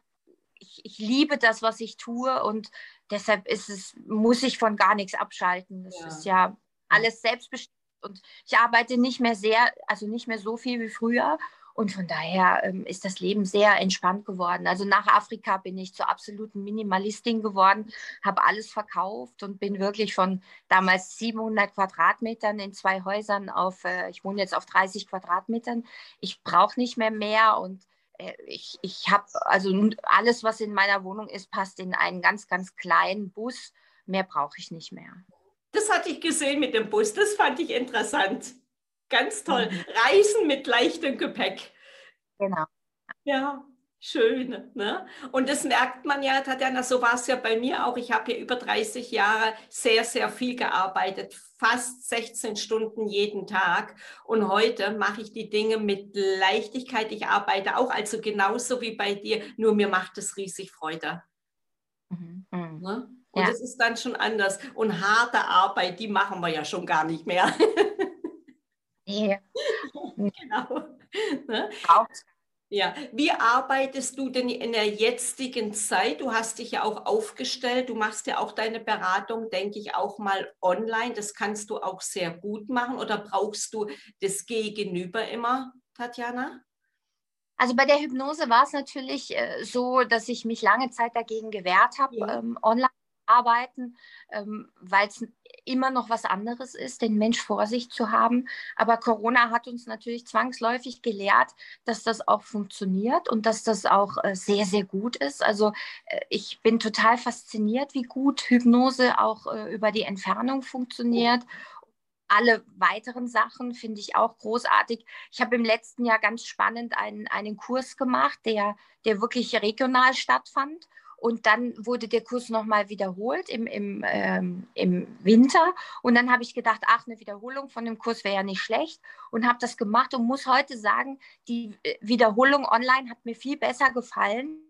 ich, 0.60 0.82
ich 0.86 0.98
liebe 1.00 1.38
das, 1.38 1.62
was 1.62 1.82
ich 1.82 1.98
tue 1.98 2.44
und 2.44 2.72
deshalb 3.12 3.48
ist 3.48 3.70
es, 3.70 3.96
muss 4.08 4.42
ich 4.44 4.58
von 4.58 4.78
gar 4.78 4.96
nichts 4.96 5.16
abschalten. 5.16 5.84
Das 5.84 6.00
ja. 6.00 6.08
ist 6.08 6.26
ja 6.26 6.58
alles 6.88 7.22
selbstbestimmt 7.22 7.76
und 8.02 8.22
ich 8.46 8.58
arbeite 8.58 8.98
nicht 8.98 9.20
mehr 9.20 9.36
sehr, 9.36 9.74
also 9.88 10.08
nicht 10.08 10.28
mehr 10.28 10.40
so 10.40 10.58
viel 10.58 10.80
wie 10.80 10.90
früher 10.90 11.38
und 11.76 11.92
von 11.92 12.08
daher 12.08 12.62
ähm, 12.64 12.86
ist 12.86 13.04
das 13.04 13.20
Leben 13.20 13.44
sehr 13.44 13.80
entspannt 13.82 14.26
geworden. 14.26 14.66
Also 14.66 14.86
nach 14.86 15.08
Afrika 15.08 15.58
bin 15.58 15.78
ich 15.78 15.94
zur 15.94 16.10
absoluten 16.10 16.64
Minimalistin 16.64 17.44
geworden, 17.44 17.92
habe 18.24 18.46
alles 18.46 18.72
verkauft 18.72 19.44
und 19.44 19.60
bin 19.60 19.78
wirklich 19.78 20.16
von 20.16 20.42
damals 20.70 21.18
700 21.18 21.74
Quadratmetern 21.76 22.60
in 22.60 22.72
zwei 22.74 23.04
Häusern 23.04 23.50
auf, 23.50 23.84
äh, 23.84 24.10
ich 24.10 24.24
wohne 24.24 24.40
jetzt 24.40 24.56
auf 24.56 24.66
30 24.66 25.08
Quadratmetern. 25.08 25.86
Ich 26.22 26.42
brauche 26.44 26.80
nicht 26.80 26.96
mehr 26.96 27.12
mehr 27.12 27.58
und 27.58 27.84
äh, 28.20 28.32
ich, 28.48 28.78
ich 28.82 29.10
habe, 29.10 29.26
also 29.42 29.70
alles, 30.04 30.46
was 30.46 30.62
in 30.62 30.74
meiner 30.74 31.04
Wohnung 31.04 31.28
ist, 31.28 31.52
passt 31.52 31.82
in 31.82 31.94
einen 31.94 32.22
ganz, 32.22 32.48
ganz 32.48 32.78
kleinen 32.78 33.32
Bus. 33.32 33.74
Mehr 34.06 34.24
brauche 34.24 34.58
ich 34.60 34.72
nicht 34.72 34.94
mehr. 34.94 35.12
Das 35.74 35.92
hatte 35.92 36.08
ich 36.08 36.22
gesehen 36.22 36.62
mit 36.62 36.74
dem 36.74 36.90
Bus, 36.90 37.14
das 37.14 37.34
fand 37.34 37.60
ich 37.60 37.72
interessant. 37.72 38.54
Ganz 39.10 39.44
toll. 39.44 39.70
Mhm. 39.70 39.86
Reisen 40.06 40.48
mit 40.48 40.68
leichtem 40.68 41.18
Gepäck. 41.18 41.72
Genau. 42.40 42.66
Ja, 43.24 43.66
schön. 44.00 44.72
Ne? 44.74 45.06
Und 45.32 45.50
das 45.50 45.64
merkt 45.64 46.06
man 46.06 46.24
ja, 46.24 46.42
Tatjana, 46.42 46.84
so 46.84 47.02
war 47.02 47.16
es 47.16 47.28
ja 47.28 47.36
bei 47.36 47.60
mir 47.60 47.86
auch. 47.86 47.98
Ich 47.98 48.12
habe 48.12 48.32
hier 48.32 48.42
über 48.42 48.56
30 48.56 49.12
Jahre 49.12 49.54
sehr, 49.70 50.04
sehr 50.04 50.30
viel 50.30 50.56
gearbeitet, 50.56 51.36
fast 51.58 52.10
16 52.10 52.56
Stunden 52.56 53.08
jeden 53.08 53.48
Tag. 53.48 53.96
Und 54.26 54.48
heute 54.48 54.92
mache 54.92 55.22
ich 55.22 55.32
die 55.32 55.50
Dinge 55.50 55.78
mit 55.78 56.16
Leichtigkeit. 56.16 57.12
Ich 57.12 57.28
arbeite 57.28 57.78
auch 57.78 57.92
also 57.92 58.20
genauso 58.22 58.82
wie 58.82 58.96
bei 58.96 59.14
dir, 59.14 59.42
nur 59.58 59.76
mir 59.76 59.88
macht 59.88 60.18
es 60.18 60.36
riesig 60.38 60.72
Freude. 60.72 61.24
Mhm. 62.10 62.46
Ne? 62.52 63.10
Und 63.32 63.42
ja. 63.42 63.50
das 63.50 63.60
ist 63.62 63.78
dann 63.78 63.98
schon 63.98 64.16
anders. 64.16 64.60
Und 64.76 65.02
harte 65.02 65.40
Arbeit, 65.40 66.00
die 66.00 66.08
machen 66.08 66.40
wir 66.40 66.50
ja 66.50 66.64
schon 66.64 66.86
gar 66.86 67.04
nicht 67.04 67.26
mehr. 67.26 67.54
Nee. 69.06 69.40
genau. 70.18 70.88
Ne? 71.48 71.70
Ja, 72.70 72.96
wie 73.14 73.32
arbeitest 73.32 74.18
du 74.18 74.30
denn 74.30 74.50
in 74.50 74.72
der 74.72 74.88
jetzigen 74.88 75.74
Zeit? 75.74 76.22
Du 76.22 76.34
hast 76.34 76.58
dich 76.58 76.72
ja 76.72 76.84
auch 76.84 77.06
aufgestellt, 77.06 77.90
du 77.90 77.96
machst 77.96 78.26
ja 78.26 78.40
auch 78.40 78.54
deine 78.54 78.80
Beratung, 78.80 79.50
denke 79.52 79.78
ich, 79.78 79.94
auch 79.94 80.18
mal 80.18 80.52
online. 80.62 81.14
Das 81.14 81.36
kannst 81.36 81.70
du 81.70 81.78
auch 81.78 82.02
sehr 82.02 82.32
gut 82.32 82.68
machen 82.68 82.98
oder 82.98 83.20
brauchst 83.20 83.74
du 83.74 83.88
das 84.20 84.48
Gegenüber 84.48 85.28
immer, 85.28 85.74
Tatjana? 85.94 86.62
Also 87.58 87.76
bei 87.76 87.86
der 87.86 88.00
Hypnose 88.00 88.50
war 88.50 88.64
es 88.64 88.74
natürlich 88.74 89.38
äh, 89.38 89.64
so, 89.64 90.04
dass 90.04 90.28
ich 90.28 90.44
mich 90.44 90.62
lange 90.62 90.90
Zeit 90.90 91.16
dagegen 91.16 91.52
gewehrt 91.52 92.00
habe, 92.00 92.18
ja. 92.18 92.40
ähm, 92.40 92.58
online 92.62 92.90
arbeiten, 93.28 93.98
ähm, 94.32 94.72
weil 94.80 95.08
es 95.08 95.26
immer 95.66 95.92
noch 95.92 96.10
was 96.10 96.26
anderes 96.26 96.76
ist, 96.76 97.02
den 97.02 97.16
Mensch 97.16 97.42
vor 97.42 97.68
sich 97.68 97.90
zu 97.90 98.12
haben. 98.12 98.48
Aber 98.76 98.98
Corona 98.98 99.50
hat 99.50 99.68
uns 99.68 99.88
natürlich 99.88 100.28
zwangsläufig 100.28 101.02
gelehrt, 101.02 101.52
dass 101.86 102.04
das 102.04 102.28
auch 102.28 102.44
funktioniert 102.44 103.30
und 103.30 103.46
dass 103.46 103.64
das 103.64 103.86
auch 103.86 104.24
äh, 104.24 104.36
sehr, 104.36 104.66
sehr 104.66 104.84
gut 104.84 105.16
ist. 105.16 105.44
Also 105.44 105.72
äh, 106.06 106.22
ich 106.30 106.62
bin 106.62 106.80
total 106.80 107.18
fasziniert, 107.18 107.94
wie 107.94 108.04
gut 108.04 108.42
Hypnose 108.42 109.20
auch 109.20 109.48
äh, 109.48 109.74
über 109.74 109.92
die 109.92 110.04
Entfernung 110.04 110.62
funktioniert 110.62 111.44
alle 112.28 112.64
weiteren 112.76 113.28
Sachen 113.28 113.74
finde 113.74 114.00
ich 114.00 114.16
auch 114.16 114.38
großartig. 114.38 115.06
Ich 115.32 115.42
habe 115.42 115.56
im 115.56 115.64
letzten 115.64 116.06
Jahr 116.06 116.20
ganz 116.20 116.46
spannend 116.46 116.98
einen, 116.98 117.28
einen 117.28 117.58
Kurs 117.58 117.98
gemacht, 117.98 118.40
der, 118.46 118.76
der 119.06 119.22
wirklich 119.22 119.62
regional 119.62 120.14
stattfand. 120.14 120.88
Und 121.18 121.46
dann 121.46 121.74
wurde 121.78 122.08
der 122.08 122.22
Kurs 122.22 122.50
nochmal 122.50 122.90
wiederholt 122.90 123.50
im, 123.50 123.68
im, 123.68 124.04
ähm, 124.08 124.68
im 124.74 125.08
Winter. 125.22 125.74
Und 126.02 126.16
dann 126.16 126.32
habe 126.32 126.44
ich 126.44 126.54
gedacht, 126.54 126.82
ach, 126.88 127.08
eine 127.08 127.20
Wiederholung 127.20 127.70
von 127.70 127.86
dem 127.86 127.98
Kurs 127.98 128.24
wäre 128.24 128.36
ja 128.36 128.44
nicht 128.44 128.62
schlecht. 128.62 129.02
Und 129.32 129.48
habe 129.48 129.58
das 129.60 129.78
gemacht 129.78 130.14
und 130.14 130.26
muss 130.26 130.46
heute 130.46 130.78
sagen, 130.78 131.20
die 131.48 131.72
äh, 131.84 131.96
Wiederholung 132.02 132.66
online 132.66 133.10
hat 133.10 133.26
mir 133.26 133.36
viel 133.36 133.58
besser 133.58 133.92
gefallen 133.92 134.65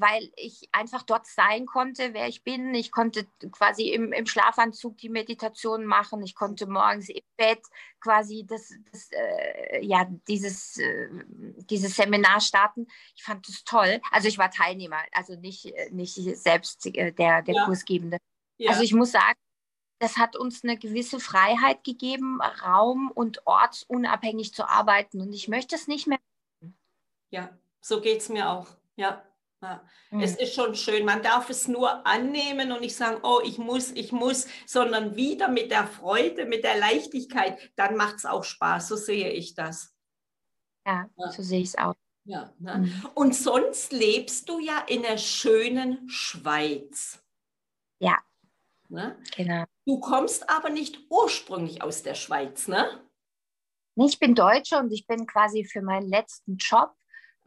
weil 0.00 0.32
ich 0.36 0.68
einfach 0.72 1.02
dort 1.02 1.26
sein 1.26 1.66
konnte, 1.66 2.14
wer 2.14 2.26
ich 2.26 2.42
bin. 2.42 2.74
Ich 2.74 2.90
konnte 2.90 3.26
quasi 3.52 3.90
im, 3.90 4.12
im 4.12 4.26
Schlafanzug 4.26 4.96
die 4.96 5.10
Meditation 5.10 5.84
machen. 5.84 6.22
Ich 6.22 6.34
konnte 6.34 6.66
morgens 6.66 7.10
im 7.10 7.20
Bett 7.36 7.60
quasi 8.00 8.46
das, 8.48 8.72
das 8.90 9.10
äh, 9.12 9.84
ja, 9.84 10.06
dieses, 10.26 10.78
äh, 10.78 11.08
dieses 11.68 11.96
Seminar 11.96 12.40
starten. 12.40 12.86
Ich 13.14 13.22
fand 13.22 13.46
das 13.46 13.62
toll. 13.64 14.00
Also 14.10 14.28
ich 14.28 14.38
war 14.38 14.50
Teilnehmer, 14.50 15.02
also 15.12 15.36
nicht, 15.36 15.66
äh, 15.66 15.90
nicht 15.90 16.14
selbst 16.14 16.86
äh, 16.86 17.12
der, 17.12 17.42
der 17.42 17.54
ja. 17.54 17.64
Kursgebende. 17.66 18.16
Ja. 18.56 18.70
Also 18.70 18.82
ich 18.82 18.94
muss 18.94 19.12
sagen, 19.12 19.38
das 19.98 20.16
hat 20.16 20.34
uns 20.34 20.64
eine 20.64 20.78
gewisse 20.78 21.20
Freiheit 21.20 21.84
gegeben, 21.84 22.40
raum- 22.40 23.10
und 23.14 23.46
ortsunabhängig 23.46 24.54
zu 24.54 24.66
arbeiten. 24.66 25.20
Und 25.20 25.34
ich 25.34 25.48
möchte 25.48 25.76
es 25.76 25.88
nicht 25.88 26.06
mehr. 26.06 26.18
Ja, 27.30 27.50
so 27.82 28.00
geht 28.00 28.20
es 28.20 28.30
mir 28.30 28.48
auch. 28.48 28.66
Ja. 28.96 29.22
Ja. 29.62 29.84
Mhm. 30.10 30.20
Es 30.20 30.36
ist 30.36 30.54
schon 30.54 30.74
schön. 30.74 31.04
Man 31.04 31.22
darf 31.22 31.50
es 31.50 31.68
nur 31.68 32.06
annehmen 32.06 32.72
und 32.72 32.80
nicht 32.80 32.96
sagen, 32.96 33.20
oh, 33.22 33.40
ich 33.44 33.58
muss, 33.58 33.90
ich 33.92 34.12
muss, 34.12 34.46
sondern 34.66 35.16
wieder 35.16 35.48
mit 35.48 35.70
der 35.70 35.86
Freude, 35.86 36.46
mit 36.46 36.64
der 36.64 36.78
Leichtigkeit. 36.78 37.58
Dann 37.76 37.96
macht 37.96 38.16
es 38.16 38.26
auch 38.26 38.44
Spaß. 38.44 38.88
So 38.88 38.96
sehe 38.96 39.30
ich 39.30 39.54
das. 39.54 39.94
Ja, 40.86 41.10
ja. 41.16 41.30
so 41.30 41.42
sehe 41.42 41.60
ich 41.60 41.68
es 41.68 41.78
auch. 41.78 41.94
Ja, 42.24 42.52
ne? 42.58 42.78
mhm. 42.78 43.08
Und 43.14 43.34
sonst 43.34 43.92
lebst 43.92 44.48
du 44.48 44.60
ja 44.60 44.78
in 44.86 45.02
der 45.02 45.18
schönen 45.18 46.08
Schweiz. 46.08 47.22
Ja. 47.98 48.18
Ne? 48.88 49.18
Genau. 49.36 49.64
Du 49.86 50.00
kommst 50.00 50.48
aber 50.48 50.70
nicht 50.70 50.98
ursprünglich 51.10 51.82
aus 51.82 52.02
der 52.02 52.14
Schweiz, 52.14 52.66
ne? 52.66 53.04
Ich 53.96 54.18
bin 54.18 54.34
Deutsche 54.34 54.78
und 54.78 54.92
ich 54.92 55.06
bin 55.06 55.26
quasi 55.26 55.64
für 55.64 55.82
meinen 55.82 56.08
letzten 56.08 56.56
Job 56.56 56.94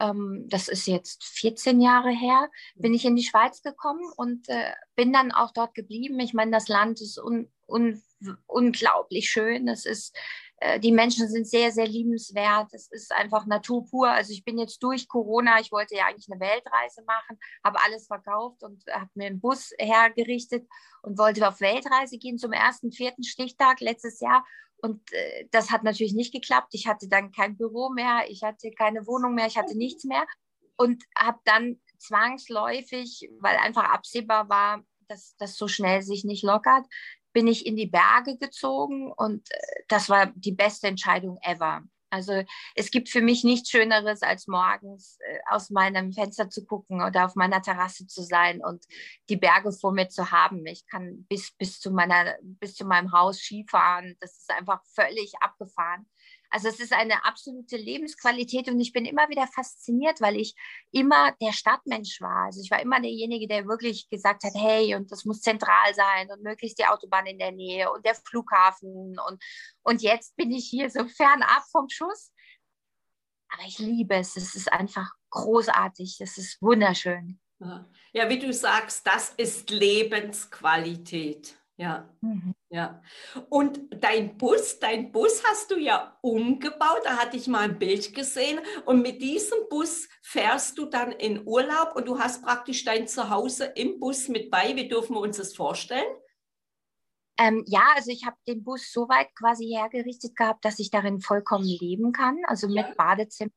ähm, 0.00 0.46
das 0.48 0.68
ist 0.68 0.86
jetzt 0.86 1.24
14 1.24 1.80
Jahre 1.80 2.10
her, 2.10 2.50
bin 2.74 2.94
ich 2.94 3.04
in 3.04 3.16
die 3.16 3.22
Schweiz 3.22 3.62
gekommen 3.62 4.04
und 4.16 4.48
äh, 4.48 4.72
bin 4.96 5.12
dann 5.12 5.32
auch 5.32 5.52
dort 5.52 5.74
geblieben. 5.74 6.18
Ich 6.20 6.34
meine, 6.34 6.50
das 6.50 6.68
Land 6.68 7.00
ist 7.00 7.18
un, 7.18 7.50
un, 7.66 8.02
unglaublich 8.46 9.30
schön. 9.30 9.68
Es 9.68 9.86
ist, 9.86 10.16
äh, 10.58 10.80
die 10.80 10.92
Menschen 10.92 11.28
sind 11.28 11.46
sehr, 11.46 11.70
sehr 11.70 11.86
liebenswert. 11.86 12.72
Es 12.72 12.88
ist 12.90 13.12
einfach 13.12 13.46
Natur 13.46 13.86
pur. 13.88 14.08
Also 14.08 14.32
ich 14.32 14.44
bin 14.44 14.58
jetzt 14.58 14.82
durch 14.82 15.08
Corona, 15.08 15.60
ich 15.60 15.70
wollte 15.70 15.94
ja 15.94 16.06
eigentlich 16.06 16.28
eine 16.30 16.40
Weltreise 16.40 17.02
machen, 17.06 17.38
habe 17.62 17.80
alles 17.84 18.06
verkauft 18.06 18.62
und 18.62 18.82
habe 18.90 19.10
mir 19.14 19.26
einen 19.26 19.40
Bus 19.40 19.72
hergerichtet 19.78 20.66
und 21.02 21.18
wollte 21.18 21.46
auf 21.46 21.60
Weltreise 21.60 22.18
gehen 22.18 22.38
zum 22.38 22.52
ersten, 22.52 22.90
vierten 22.90 23.22
Stichtag 23.22 23.80
letztes 23.80 24.20
Jahr 24.20 24.44
und 24.84 25.00
äh, 25.14 25.48
das 25.50 25.70
hat 25.70 25.82
natürlich 25.82 26.12
nicht 26.12 26.32
geklappt. 26.32 26.74
Ich 26.74 26.86
hatte 26.86 27.08
dann 27.08 27.32
kein 27.32 27.56
Büro 27.56 27.88
mehr, 27.88 28.24
ich 28.28 28.42
hatte 28.42 28.70
keine 28.70 29.06
Wohnung 29.06 29.34
mehr, 29.34 29.46
ich 29.46 29.56
hatte 29.56 29.74
nichts 29.74 30.04
mehr 30.04 30.26
und 30.76 31.02
habe 31.16 31.38
dann 31.46 31.80
zwangsläufig, 31.98 33.30
weil 33.40 33.56
einfach 33.56 33.84
absehbar 33.84 34.50
war, 34.50 34.84
dass 35.08 35.36
das 35.38 35.56
so 35.56 35.68
schnell 35.68 36.02
sich 36.02 36.24
nicht 36.24 36.44
lockert, 36.44 36.84
bin 37.32 37.46
ich 37.46 37.64
in 37.64 37.76
die 37.76 37.86
Berge 37.86 38.36
gezogen 38.36 39.10
und 39.10 39.50
äh, 39.50 39.84
das 39.88 40.10
war 40.10 40.26
die 40.36 40.52
beste 40.52 40.86
Entscheidung 40.86 41.38
ever. 41.40 41.82
Also 42.14 42.44
es 42.76 42.90
gibt 42.92 43.08
für 43.08 43.20
mich 43.20 43.42
nichts 43.42 43.70
Schöneres, 43.70 44.22
als 44.22 44.46
morgens 44.46 45.18
äh, 45.20 45.38
aus 45.50 45.70
meinem 45.70 46.12
Fenster 46.12 46.48
zu 46.48 46.64
gucken 46.64 47.02
oder 47.02 47.26
auf 47.26 47.34
meiner 47.34 47.60
Terrasse 47.60 48.06
zu 48.06 48.22
sein 48.22 48.62
und 48.64 48.84
die 49.28 49.36
Berge 49.36 49.72
vor 49.72 49.92
mir 49.92 50.08
zu 50.08 50.30
haben. 50.30 50.64
Ich 50.66 50.86
kann 50.86 51.26
bis, 51.28 51.50
bis, 51.58 51.80
zu, 51.80 51.90
meiner, 51.90 52.36
bis 52.42 52.76
zu 52.76 52.84
meinem 52.84 53.12
Haus 53.12 53.40
Skifahren. 53.40 54.16
Das 54.20 54.36
ist 54.38 54.50
einfach 54.50 54.80
völlig 54.94 55.32
abgefahren. 55.40 56.06
Also 56.54 56.68
es 56.68 56.78
ist 56.78 56.92
eine 56.92 57.24
absolute 57.24 57.76
Lebensqualität 57.76 58.68
und 58.68 58.78
ich 58.78 58.92
bin 58.92 59.06
immer 59.06 59.28
wieder 59.28 59.48
fasziniert, 59.48 60.20
weil 60.20 60.36
ich 60.36 60.54
immer 60.92 61.32
der 61.42 61.50
Stadtmensch 61.50 62.20
war. 62.20 62.44
Also 62.44 62.60
ich 62.62 62.70
war 62.70 62.80
immer 62.80 63.00
derjenige, 63.00 63.48
der 63.48 63.66
wirklich 63.66 64.08
gesagt 64.08 64.44
hat, 64.44 64.52
hey, 64.54 64.94
und 64.94 65.10
das 65.10 65.24
muss 65.24 65.40
zentral 65.40 65.92
sein 65.96 66.30
und 66.30 66.44
möglichst 66.44 66.78
die 66.78 66.86
Autobahn 66.86 67.26
in 67.26 67.40
der 67.40 67.50
Nähe 67.50 67.90
und 67.90 68.06
der 68.06 68.14
Flughafen 68.14 69.18
und, 69.18 69.42
und 69.82 70.00
jetzt 70.00 70.36
bin 70.36 70.52
ich 70.52 70.68
hier 70.70 70.90
so 70.90 71.04
fernab 71.16 71.64
vom 71.72 71.88
Schuss. 71.88 72.30
Aber 73.48 73.66
ich 73.66 73.80
liebe 73.80 74.14
es. 74.14 74.36
Es 74.36 74.54
ist 74.54 74.72
einfach 74.72 75.10
großartig. 75.30 76.20
Es 76.20 76.38
ist 76.38 76.62
wunderschön. 76.62 77.40
Ja, 78.12 78.28
wie 78.28 78.38
du 78.38 78.52
sagst, 78.52 79.04
das 79.08 79.30
ist 79.30 79.70
Lebensqualität. 79.70 81.56
Ja. 81.76 82.08
Mhm. 82.20 82.54
Ja. 82.70 83.02
Und 83.48 83.80
dein 83.90 84.36
Bus, 84.36 84.78
dein 84.78 85.10
Bus 85.10 85.42
hast 85.44 85.70
du 85.70 85.78
ja 85.78 86.16
umgebaut, 86.22 87.00
da 87.04 87.16
hatte 87.16 87.36
ich 87.36 87.48
mal 87.48 87.60
ein 87.60 87.78
Bild 87.78 88.14
gesehen. 88.14 88.60
Und 88.84 89.02
mit 89.02 89.20
diesem 89.20 89.58
Bus 89.68 90.08
fährst 90.22 90.78
du 90.78 90.86
dann 90.86 91.10
in 91.12 91.46
Urlaub 91.46 91.96
und 91.96 92.06
du 92.06 92.18
hast 92.18 92.44
praktisch 92.44 92.84
dein 92.84 93.08
Zuhause 93.08 93.64
im 93.74 93.98
Bus 93.98 94.28
mit 94.28 94.50
bei. 94.50 94.76
Wie 94.76 94.88
dürfen 94.88 95.14
wir 95.14 95.20
uns 95.20 95.36
das 95.36 95.54
vorstellen? 95.54 96.06
Ähm, 97.38 97.64
ja, 97.66 97.82
also 97.96 98.12
ich 98.12 98.24
habe 98.24 98.36
den 98.46 98.62
Bus 98.62 98.92
so 98.92 99.08
weit 99.08 99.34
quasi 99.34 99.66
hergerichtet 99.66 100.36
gehabt, 100.36 100.64
dass 100.64 100.78
ich 100.78 100.90
darin 100.90 101.20
vollkommen 101.20 101.64
leben 101.64 102.12
kann. 102.12 102.38
Also 102.46 102.68
mit 102.68 102.86
ja. 102.86 102.94
Badezimmer. 102.96 103.50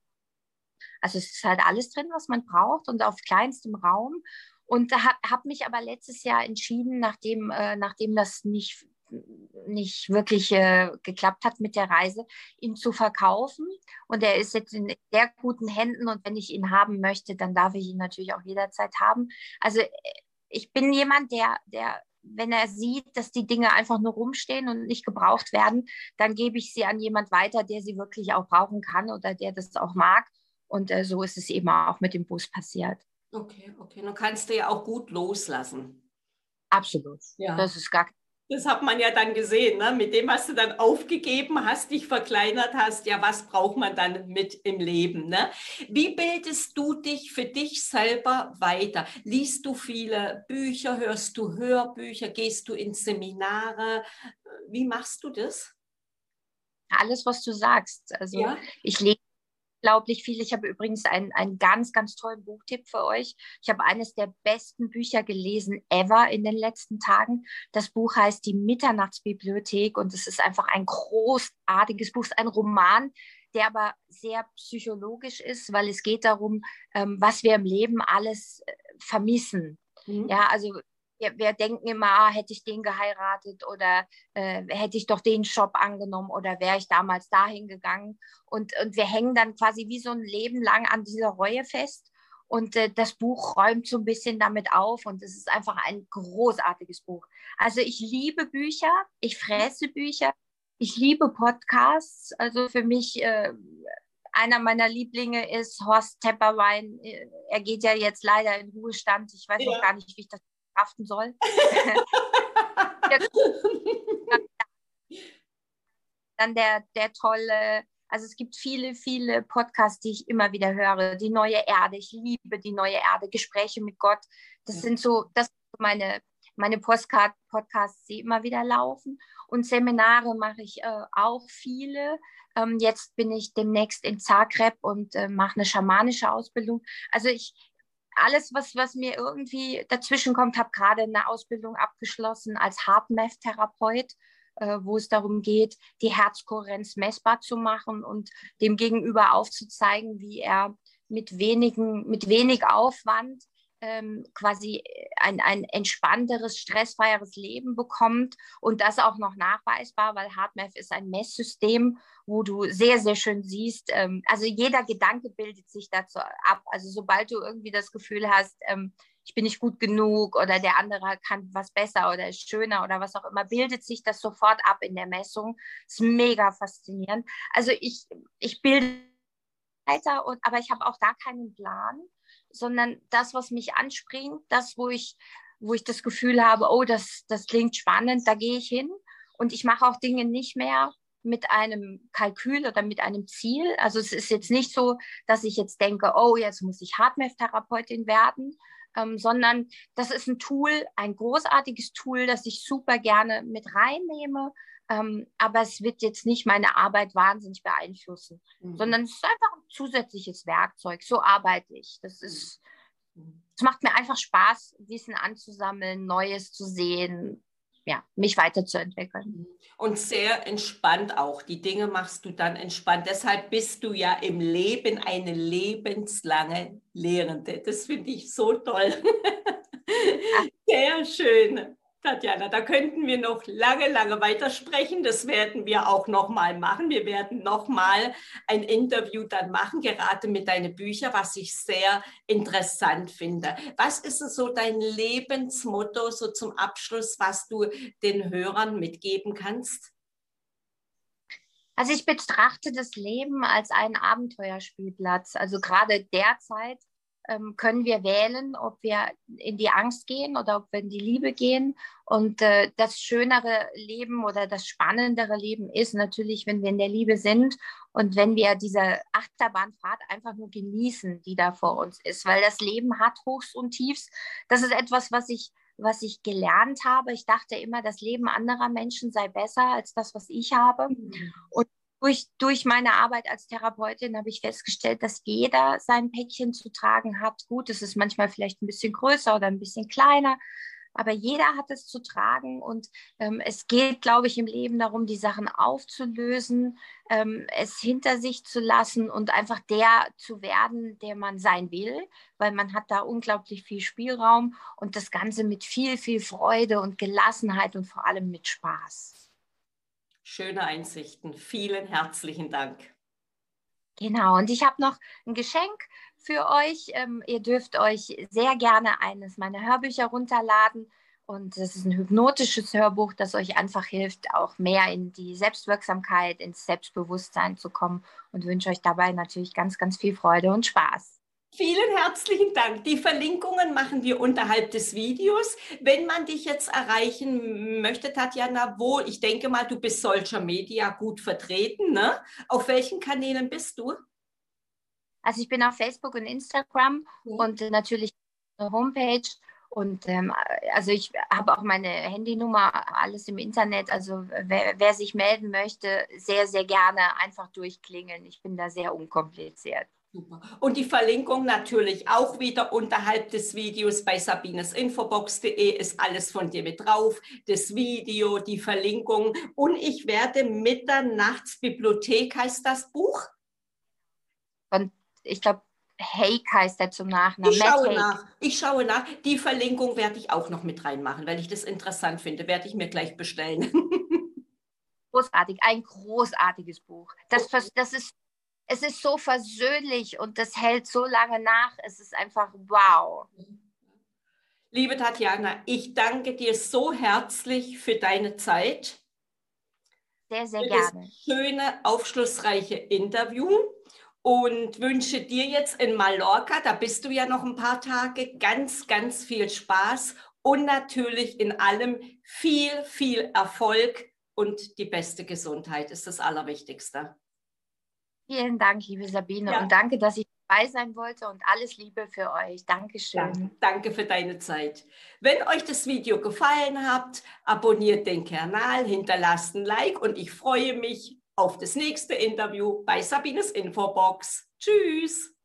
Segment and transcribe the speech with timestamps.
[1.02, 4.24] Also es ist halt alles drin, was man braucht und auf kleinstem Raum.
[4.68, 8.86] Und habe hab mich aber letztes Jahr entschieden, nachdem, äh, nachdem das nicht,
[9.66, 12.26] nicht wirklich äh, geklappt hat mit der Reise,
[12.60, 13.66] ihn zu verkaufen.
[14.08, 17.56] Und er ist jetzt in sehr guten Händen und wenn ich ihn haben möchte, dann
[17.56, 19.30] darf ich ihn natürlich auch jederzeit haben.
[19.62, 19.90] Also äh,
[20.50, 22.02] ich bin jemand, der, der
[22.36, 26.58] wenn er sieht, dass die Dinge einfach nur rumstehen und nicht gebraucht werden, dann gebe
[26.58, 29.96] ich sie an jemand weiter, der sie wirklich auch brauchen kann oder der das auch
[29.96, 30.28] mag.
[30.68, 33.02] Und äh, so ist es eben auch mit dem Bus passiert.
[33.42, 34.02] Okay, okay.
[34.02, 36.10] Dann kannst du ja auch gut loslassen.
[36.70, 37.20] Absolut.
[37.38, 37.56] Ja.
[37.56, 38.08] Das ist gar
[38.50, 39.92] das hat man ja dann gesehen, ne?
[39.92, 44.28] mit dem, was du dann aufgegeben hast, dich verkleinert hast, ja, was braucht man dann
[44.28, 45.28] mit im Leben?
[45.28, 45.52] Ne?
[45.90, 49.06] Wie bildest du dich für dich selber weiter?
[49.24, 54.04] Liest du viele Bücher, hörst du Hörbücher, gehst du in Seminare?
[54.70, 55.74] Wie machst du das?
[56.90, 58.16] Alles, was du sagst.
[58.18, 58.58] Also ja?
[58.82, 59.20] ich lese
[59.88, 60.42] unglaublich viel.
[60.42, 63.36] Ich habe übrigens einen, einen ganz, ganz tollen Buchtipp für euch.
[63.62, 67.46] Ich habe eines der besten Bücher gelesen ever in den letzten Tagen.
[67.72, 73.12] Das Buch heißt Die Mitternachtsbibliothek und es ist einfach ein großartiges Buch, ein Roman,
[73.54, 76.62] der aber sehr psychologisch ist, weil es geht darum,
[76.94, 79.78] ähm, was wir im Leben alles äh, vermissen.
[80.06, 80.28] Mhm.
[80.28, 80.74] Ja, also
[81.20, 85.44] wir, wir, denken immer, ah, hätte ich den geheiratet oder äh, hätte ich doch den
[85.44, 88.20] Job angenommen oder wäre ich damals dahin gegangen.
[88.46, 92.12] Und, und wir hängen dann quasi wie so ein Leben lang an dieser Reue fest.
[92.48, 96.08] Und äh, das Buch räumt so ein bisschen damit auf und es ist einfach ein
[96.10, 97.26] großartiges Buch.
[97.58, 100.34] Also ich liebe Bücher, ich fresse Bücher,
[100.78, 102.32] ich liebe Podcasts.
[102.38, 103.52] Also für mich äh,
[104.32, 107.00] einer meiner Lieblinge ist Horst Tepperwein.
[107.50, 109.34] Er geht ja jetzt leider in Ruhestand.
[109.34, 109.72] Ich weiß ja.
[109.72, 110.40] noch gar nicht, wie ich das
[110.78, 111.36] verkraften soll.
[116.38, 121.16] Dann der, der tolle, also es gibt viele, viele Podcasts, die ich immer wieder höre.
[121.16, 124.20] Die neue Erde, ich liebe die neue Erde, Gespräche mit Gott.
[124.66, 124.82] Das ja.
[124.84, 126.22] sind so, das sind meine,
[126.56, 129.18] meine Postcard Podcasts, die immer wieder laufen.
[129.48, 132.20] Und Seminare mache ich äh, auch viele.
[132.56, 136.84] Ähm, jetzt bin ich demnächst in Zagreb und äh, mache eine schamanische Ausbildung.
[137.12, 137.56] Also ich,
[138.18, 144.14] alles, was, was mir irgendwie dazwischen kommt, habe gerade eine Ausbildung abgeschlossen als HeartMath-Therapeut,
[144.56, 148.30] äh, wo es darum geht, die Herzkohärenz messbar zu machen und
[148.62, 150.76] dem Gegenüber aufzuzeigen, wie er
[151.08, 153.44] mit, wenigen, mit wenig Aufwand
[153.82, 154.84] ähm, quasi
[155.18, 161.10] ein, ein entspannteres, stressfreieres Leben bekommt und das auch noch nachweisbar, weil HeartMath ist ein
[161.10, 166.62] Messsystem, wo du sehr, sehr schön siehst, ähm, also jeder Gedanke bildet sich dazu ab.
[166.66, 168.94] Also sobald du irgendwie das Gefühl hast, ähm,
[169.28, 173.02] ich bin nicht gut genug oder der andere kann was besser oder ist schöner oder
[173.02, 175.58] was auch immer, bildet sich das sofort ab in der Messung.
[175.86, 177.28] Ist mega faszinierend.
[177.54, 178.08] Also ich,
[178.40, 179.02] ich bilde
[179.86, 182.02] weiter, und, aber ich habe auch da keinen Plan
[182.52, 185.16] sondern das, was mich anspringt, das, wo ich,
[185.60, 188.90] wo ich das Gefühl habe, oh, das, das klingt spannend, da gehe ich hin.
[189.38, 193.66] Und ich mache auch Dinge nicht mehr mit einem Kalkül oder mit einem Ziel.
[193.78, 198.08] Also es ist jetzt nicht so, dass ich jetzt denke, oh, jetzt muss ich Hardmath-Therapeutin
[198.08, 198.58] werden,
[198.96, 204.52] ähm, sondern das ist ein Tool, ein großartiges Tool, das ich super gerne mit reinnehme,
[204.90, 208.78] ähm, aber es wird jetzt nicht meine Arbeit wahnsinnig beeinflussen, mhm.
[208.78, 211.04] sondern es ist einfach ein zusätzliches Werkzeug.
[211.04, 212.00] So arbeite ich.
[212.02, 212.28] Das mhm.
[212.28, 212.62] ist,
[213.56, 217.44] es macht mir einfach Spaß, Wissen anzusammeln, Neues zu sehen,
[217.88, 219.26] ja, mich weiterzuentwickeln.
[219.26, 219.48] Mhm.
[219.78, 221.42] Und sehr entspannt auch.
[221.42, 223.08] Die Dinge machst du dann entspannt.
[223.08, 227.60] Deshalb bist du ja im Leben eine lebenslange Lehrende.
[227.60, 228.94] Das finde ich so toll.
[230.68, 231.77] Sehr schön.
[232.04, 235.04] Tatjana, da könnten wir noch lange, lange weitersprechen.
[235.04, 236.90] Das werden wir auch nochmal machen.
[236.90, 238.14] Wir werden nochmal
[238.48, 243.56] ein Interview dann machen, gerade mit deinen Büchern, was ich sehr interessant finde.
[243.78, 247.66] Was ist so dein Lebensmotto, so zum Abschluss, was du
[248.04, 249.92] den Hörern mitgeben kannst?
[251.76, 255.36] Also ich betrachte das Leben als einen Abenteuerspielplatz.
[255.36, 256.80] Also gerade derzeit
[257.28, 261.00] ähm, können wir wählen, ob wir in die Angst gehen oder ob wir in die
[261.00, 261.78] Liebe gehen.
[262.06, 266.90] Und äh, das schönere Leben oder das spannendere Leben ist natürlich, wenn wir in der
[266.90, 267.56] Liebe sind
[267.92, 272.60] und wenn wir diese Achterbahnfahrt einfach nur genießen, die da vor uns ist, weil das
[272.60, 274.10] Leben hat Hochs und Tiefs.
[274.48, 277.14] Das ist etwas, was ich was ich gelernt habe.
[277.14, 280.90] Ich dachte immer, das Leben anderer Menschen sei besser als das, was ich habe.
[280.90, 281.34] Mhm.
[281.52, 281.68] Und
[282.00, 287.22] durch, durch meine Arbeit als Therapeutin habe ich festgestellt, dass jeder sein Päckchen zu tragen
[287.22, 287.46] hat.
[287.48, 290.38] Gut, es ist manchmal vielleicht ein bisschen größer oder ein bisschen kleiner.
[290.94, 292.88] aber jeder hat es zu tragen und
[293.20, 296.78] ähm, es geht, glaube ich, im Leben darum, die Sachen aufzulösen,
[297.10, 302.08] ähm, es hinter sich zu lassen und einfach der zu werden, der man sein will,
[302.38, 306.98] weil man hat da unglaublich viel Spielraum und das Ganze mit viel, viel Freude und
[306.98, 309.27] Gelassenheit und vor allem mit Spaß.
[310.30, 311.34] Schöne Einsichten.
[311.34, 312.94] Vielen herzlichen Dank.
[313.98, 315.86] Genau, und ich habe noch ein Geschenk
[316.18, 316.88] für euch.
[316.90, 320.92] Ähm, ihr dürft euch sehr gerne eines meiner Hörbücher runterladen.
[321.26, 326.42] Und das ist ein hypnotisches Hörbuch, das euch einfach hilft, auch mehr in die Selbstwirksamkeit,
[326.42, 328.04] ins Selbstbewusstsein zu kommen.
[328.34, 331.17] Und wünsche euch dabei natürlich ganz, ganz viel Freude und Spaß.
[331.56, 332.84] Vielen herzlichen Dank.
[332.84, 335.56] Die Verlinkungen machen wir unterhalb des Videos.
[335.82, 340.90] Wenn man dich jetzt erreichen möchte, Tatjana, wo, ich denke mal, du bist Social Media
[340.90, 342.22] gut vertreten, ne?
[342.48, 343.94] Auf welchen Kanälen bist du?
[345.24, 347.36] Also ich bin auf Facebook und Instagram ja.
[347.36, 348.12] und natürlich
[348.58, 349.28] eine Homepage.
[349.70, 350.34] Und ähm,
[350.74, 353.92] also ich habe auch meine Handynummer, alles im Internet.
[353.92, 358.26] Also wer, wer, sich melden möchte, sehr, sehr gerne einfach durchklingeln.
[358.26, 359.88] Ich bin da sehr unkompliziert.
[360.14, 360.42] Super.
[360.62, 366.64] Und die Verlinkung natürlich auch wieder unterhalb des Videos bei sabinesinfobox.de ist alles von dir
[366.64, 367.22] mit drauf.
[367.46, 369.34] Das Video, die Verlinkung.
[369.56, 373.22] Und ich werde Mitternachtsbibliothek heißt das Buch.
[374.70, 374.92] Von
[375.24, 375.62] ich glaube,
[376.00, 377.52] Hake heißt er zum Nachnamen.
[377.52, 378.26] Ich schaue nach.
[378.40, 379.06] Ich schaue nach.
[379.26, 382.48] Die Verlinkung werde ich auch noch mit reinmachen, weil ich das interessant finde.
[382.48, 383.72] Werde ich mir gleich bestellen.
[385.12, 387.12] Großartig, ein großartiges Buch.
[387.30, 388.14] Das, das ist,
[388.68, 391.72] es ist so versöhnlich und das hält so lange nach.
[391.84, 393.28] Es ist einfach wow.
[394.72, 399.00] Liebe Tatjana, ich danke dir so herzlich für deine Zeit.
[400.30, 401.06] Sehr, sehr für gerne.
[401.06, 403.50] Das schöne, aufschlussreiche Interview
[404.22, 408.86] und wünsche dir jetzt in Mallorca, da bist du ja noch ein paar Tage, ganz,
[408.86, 416.08] ganz viel Spaß und natürlich in allem viel, viel Erfolg und die beste Gesundheit ist
[416.08, 417.16] das Allerwichtigste.
[418.28, 419.62] Vielen Dank, liebe Sabine, ja.
[419.62, 422.66] und danke, dass ich dabei sein wollte und alles Liebe für euch.
[422.66, 423.22] Dankeschön.
[423.22, 424.86] Danke, danke für deine Zeit.
[425.22, 430.74] Wenn euch das Video gefallen hat, abonniert den Kanal, hinterlasst ein Like und ich freue
[430.74, 434.50] mich auf das nächste Interview bei Sabines Infobox.
[434.60, 435.37] Tschüss!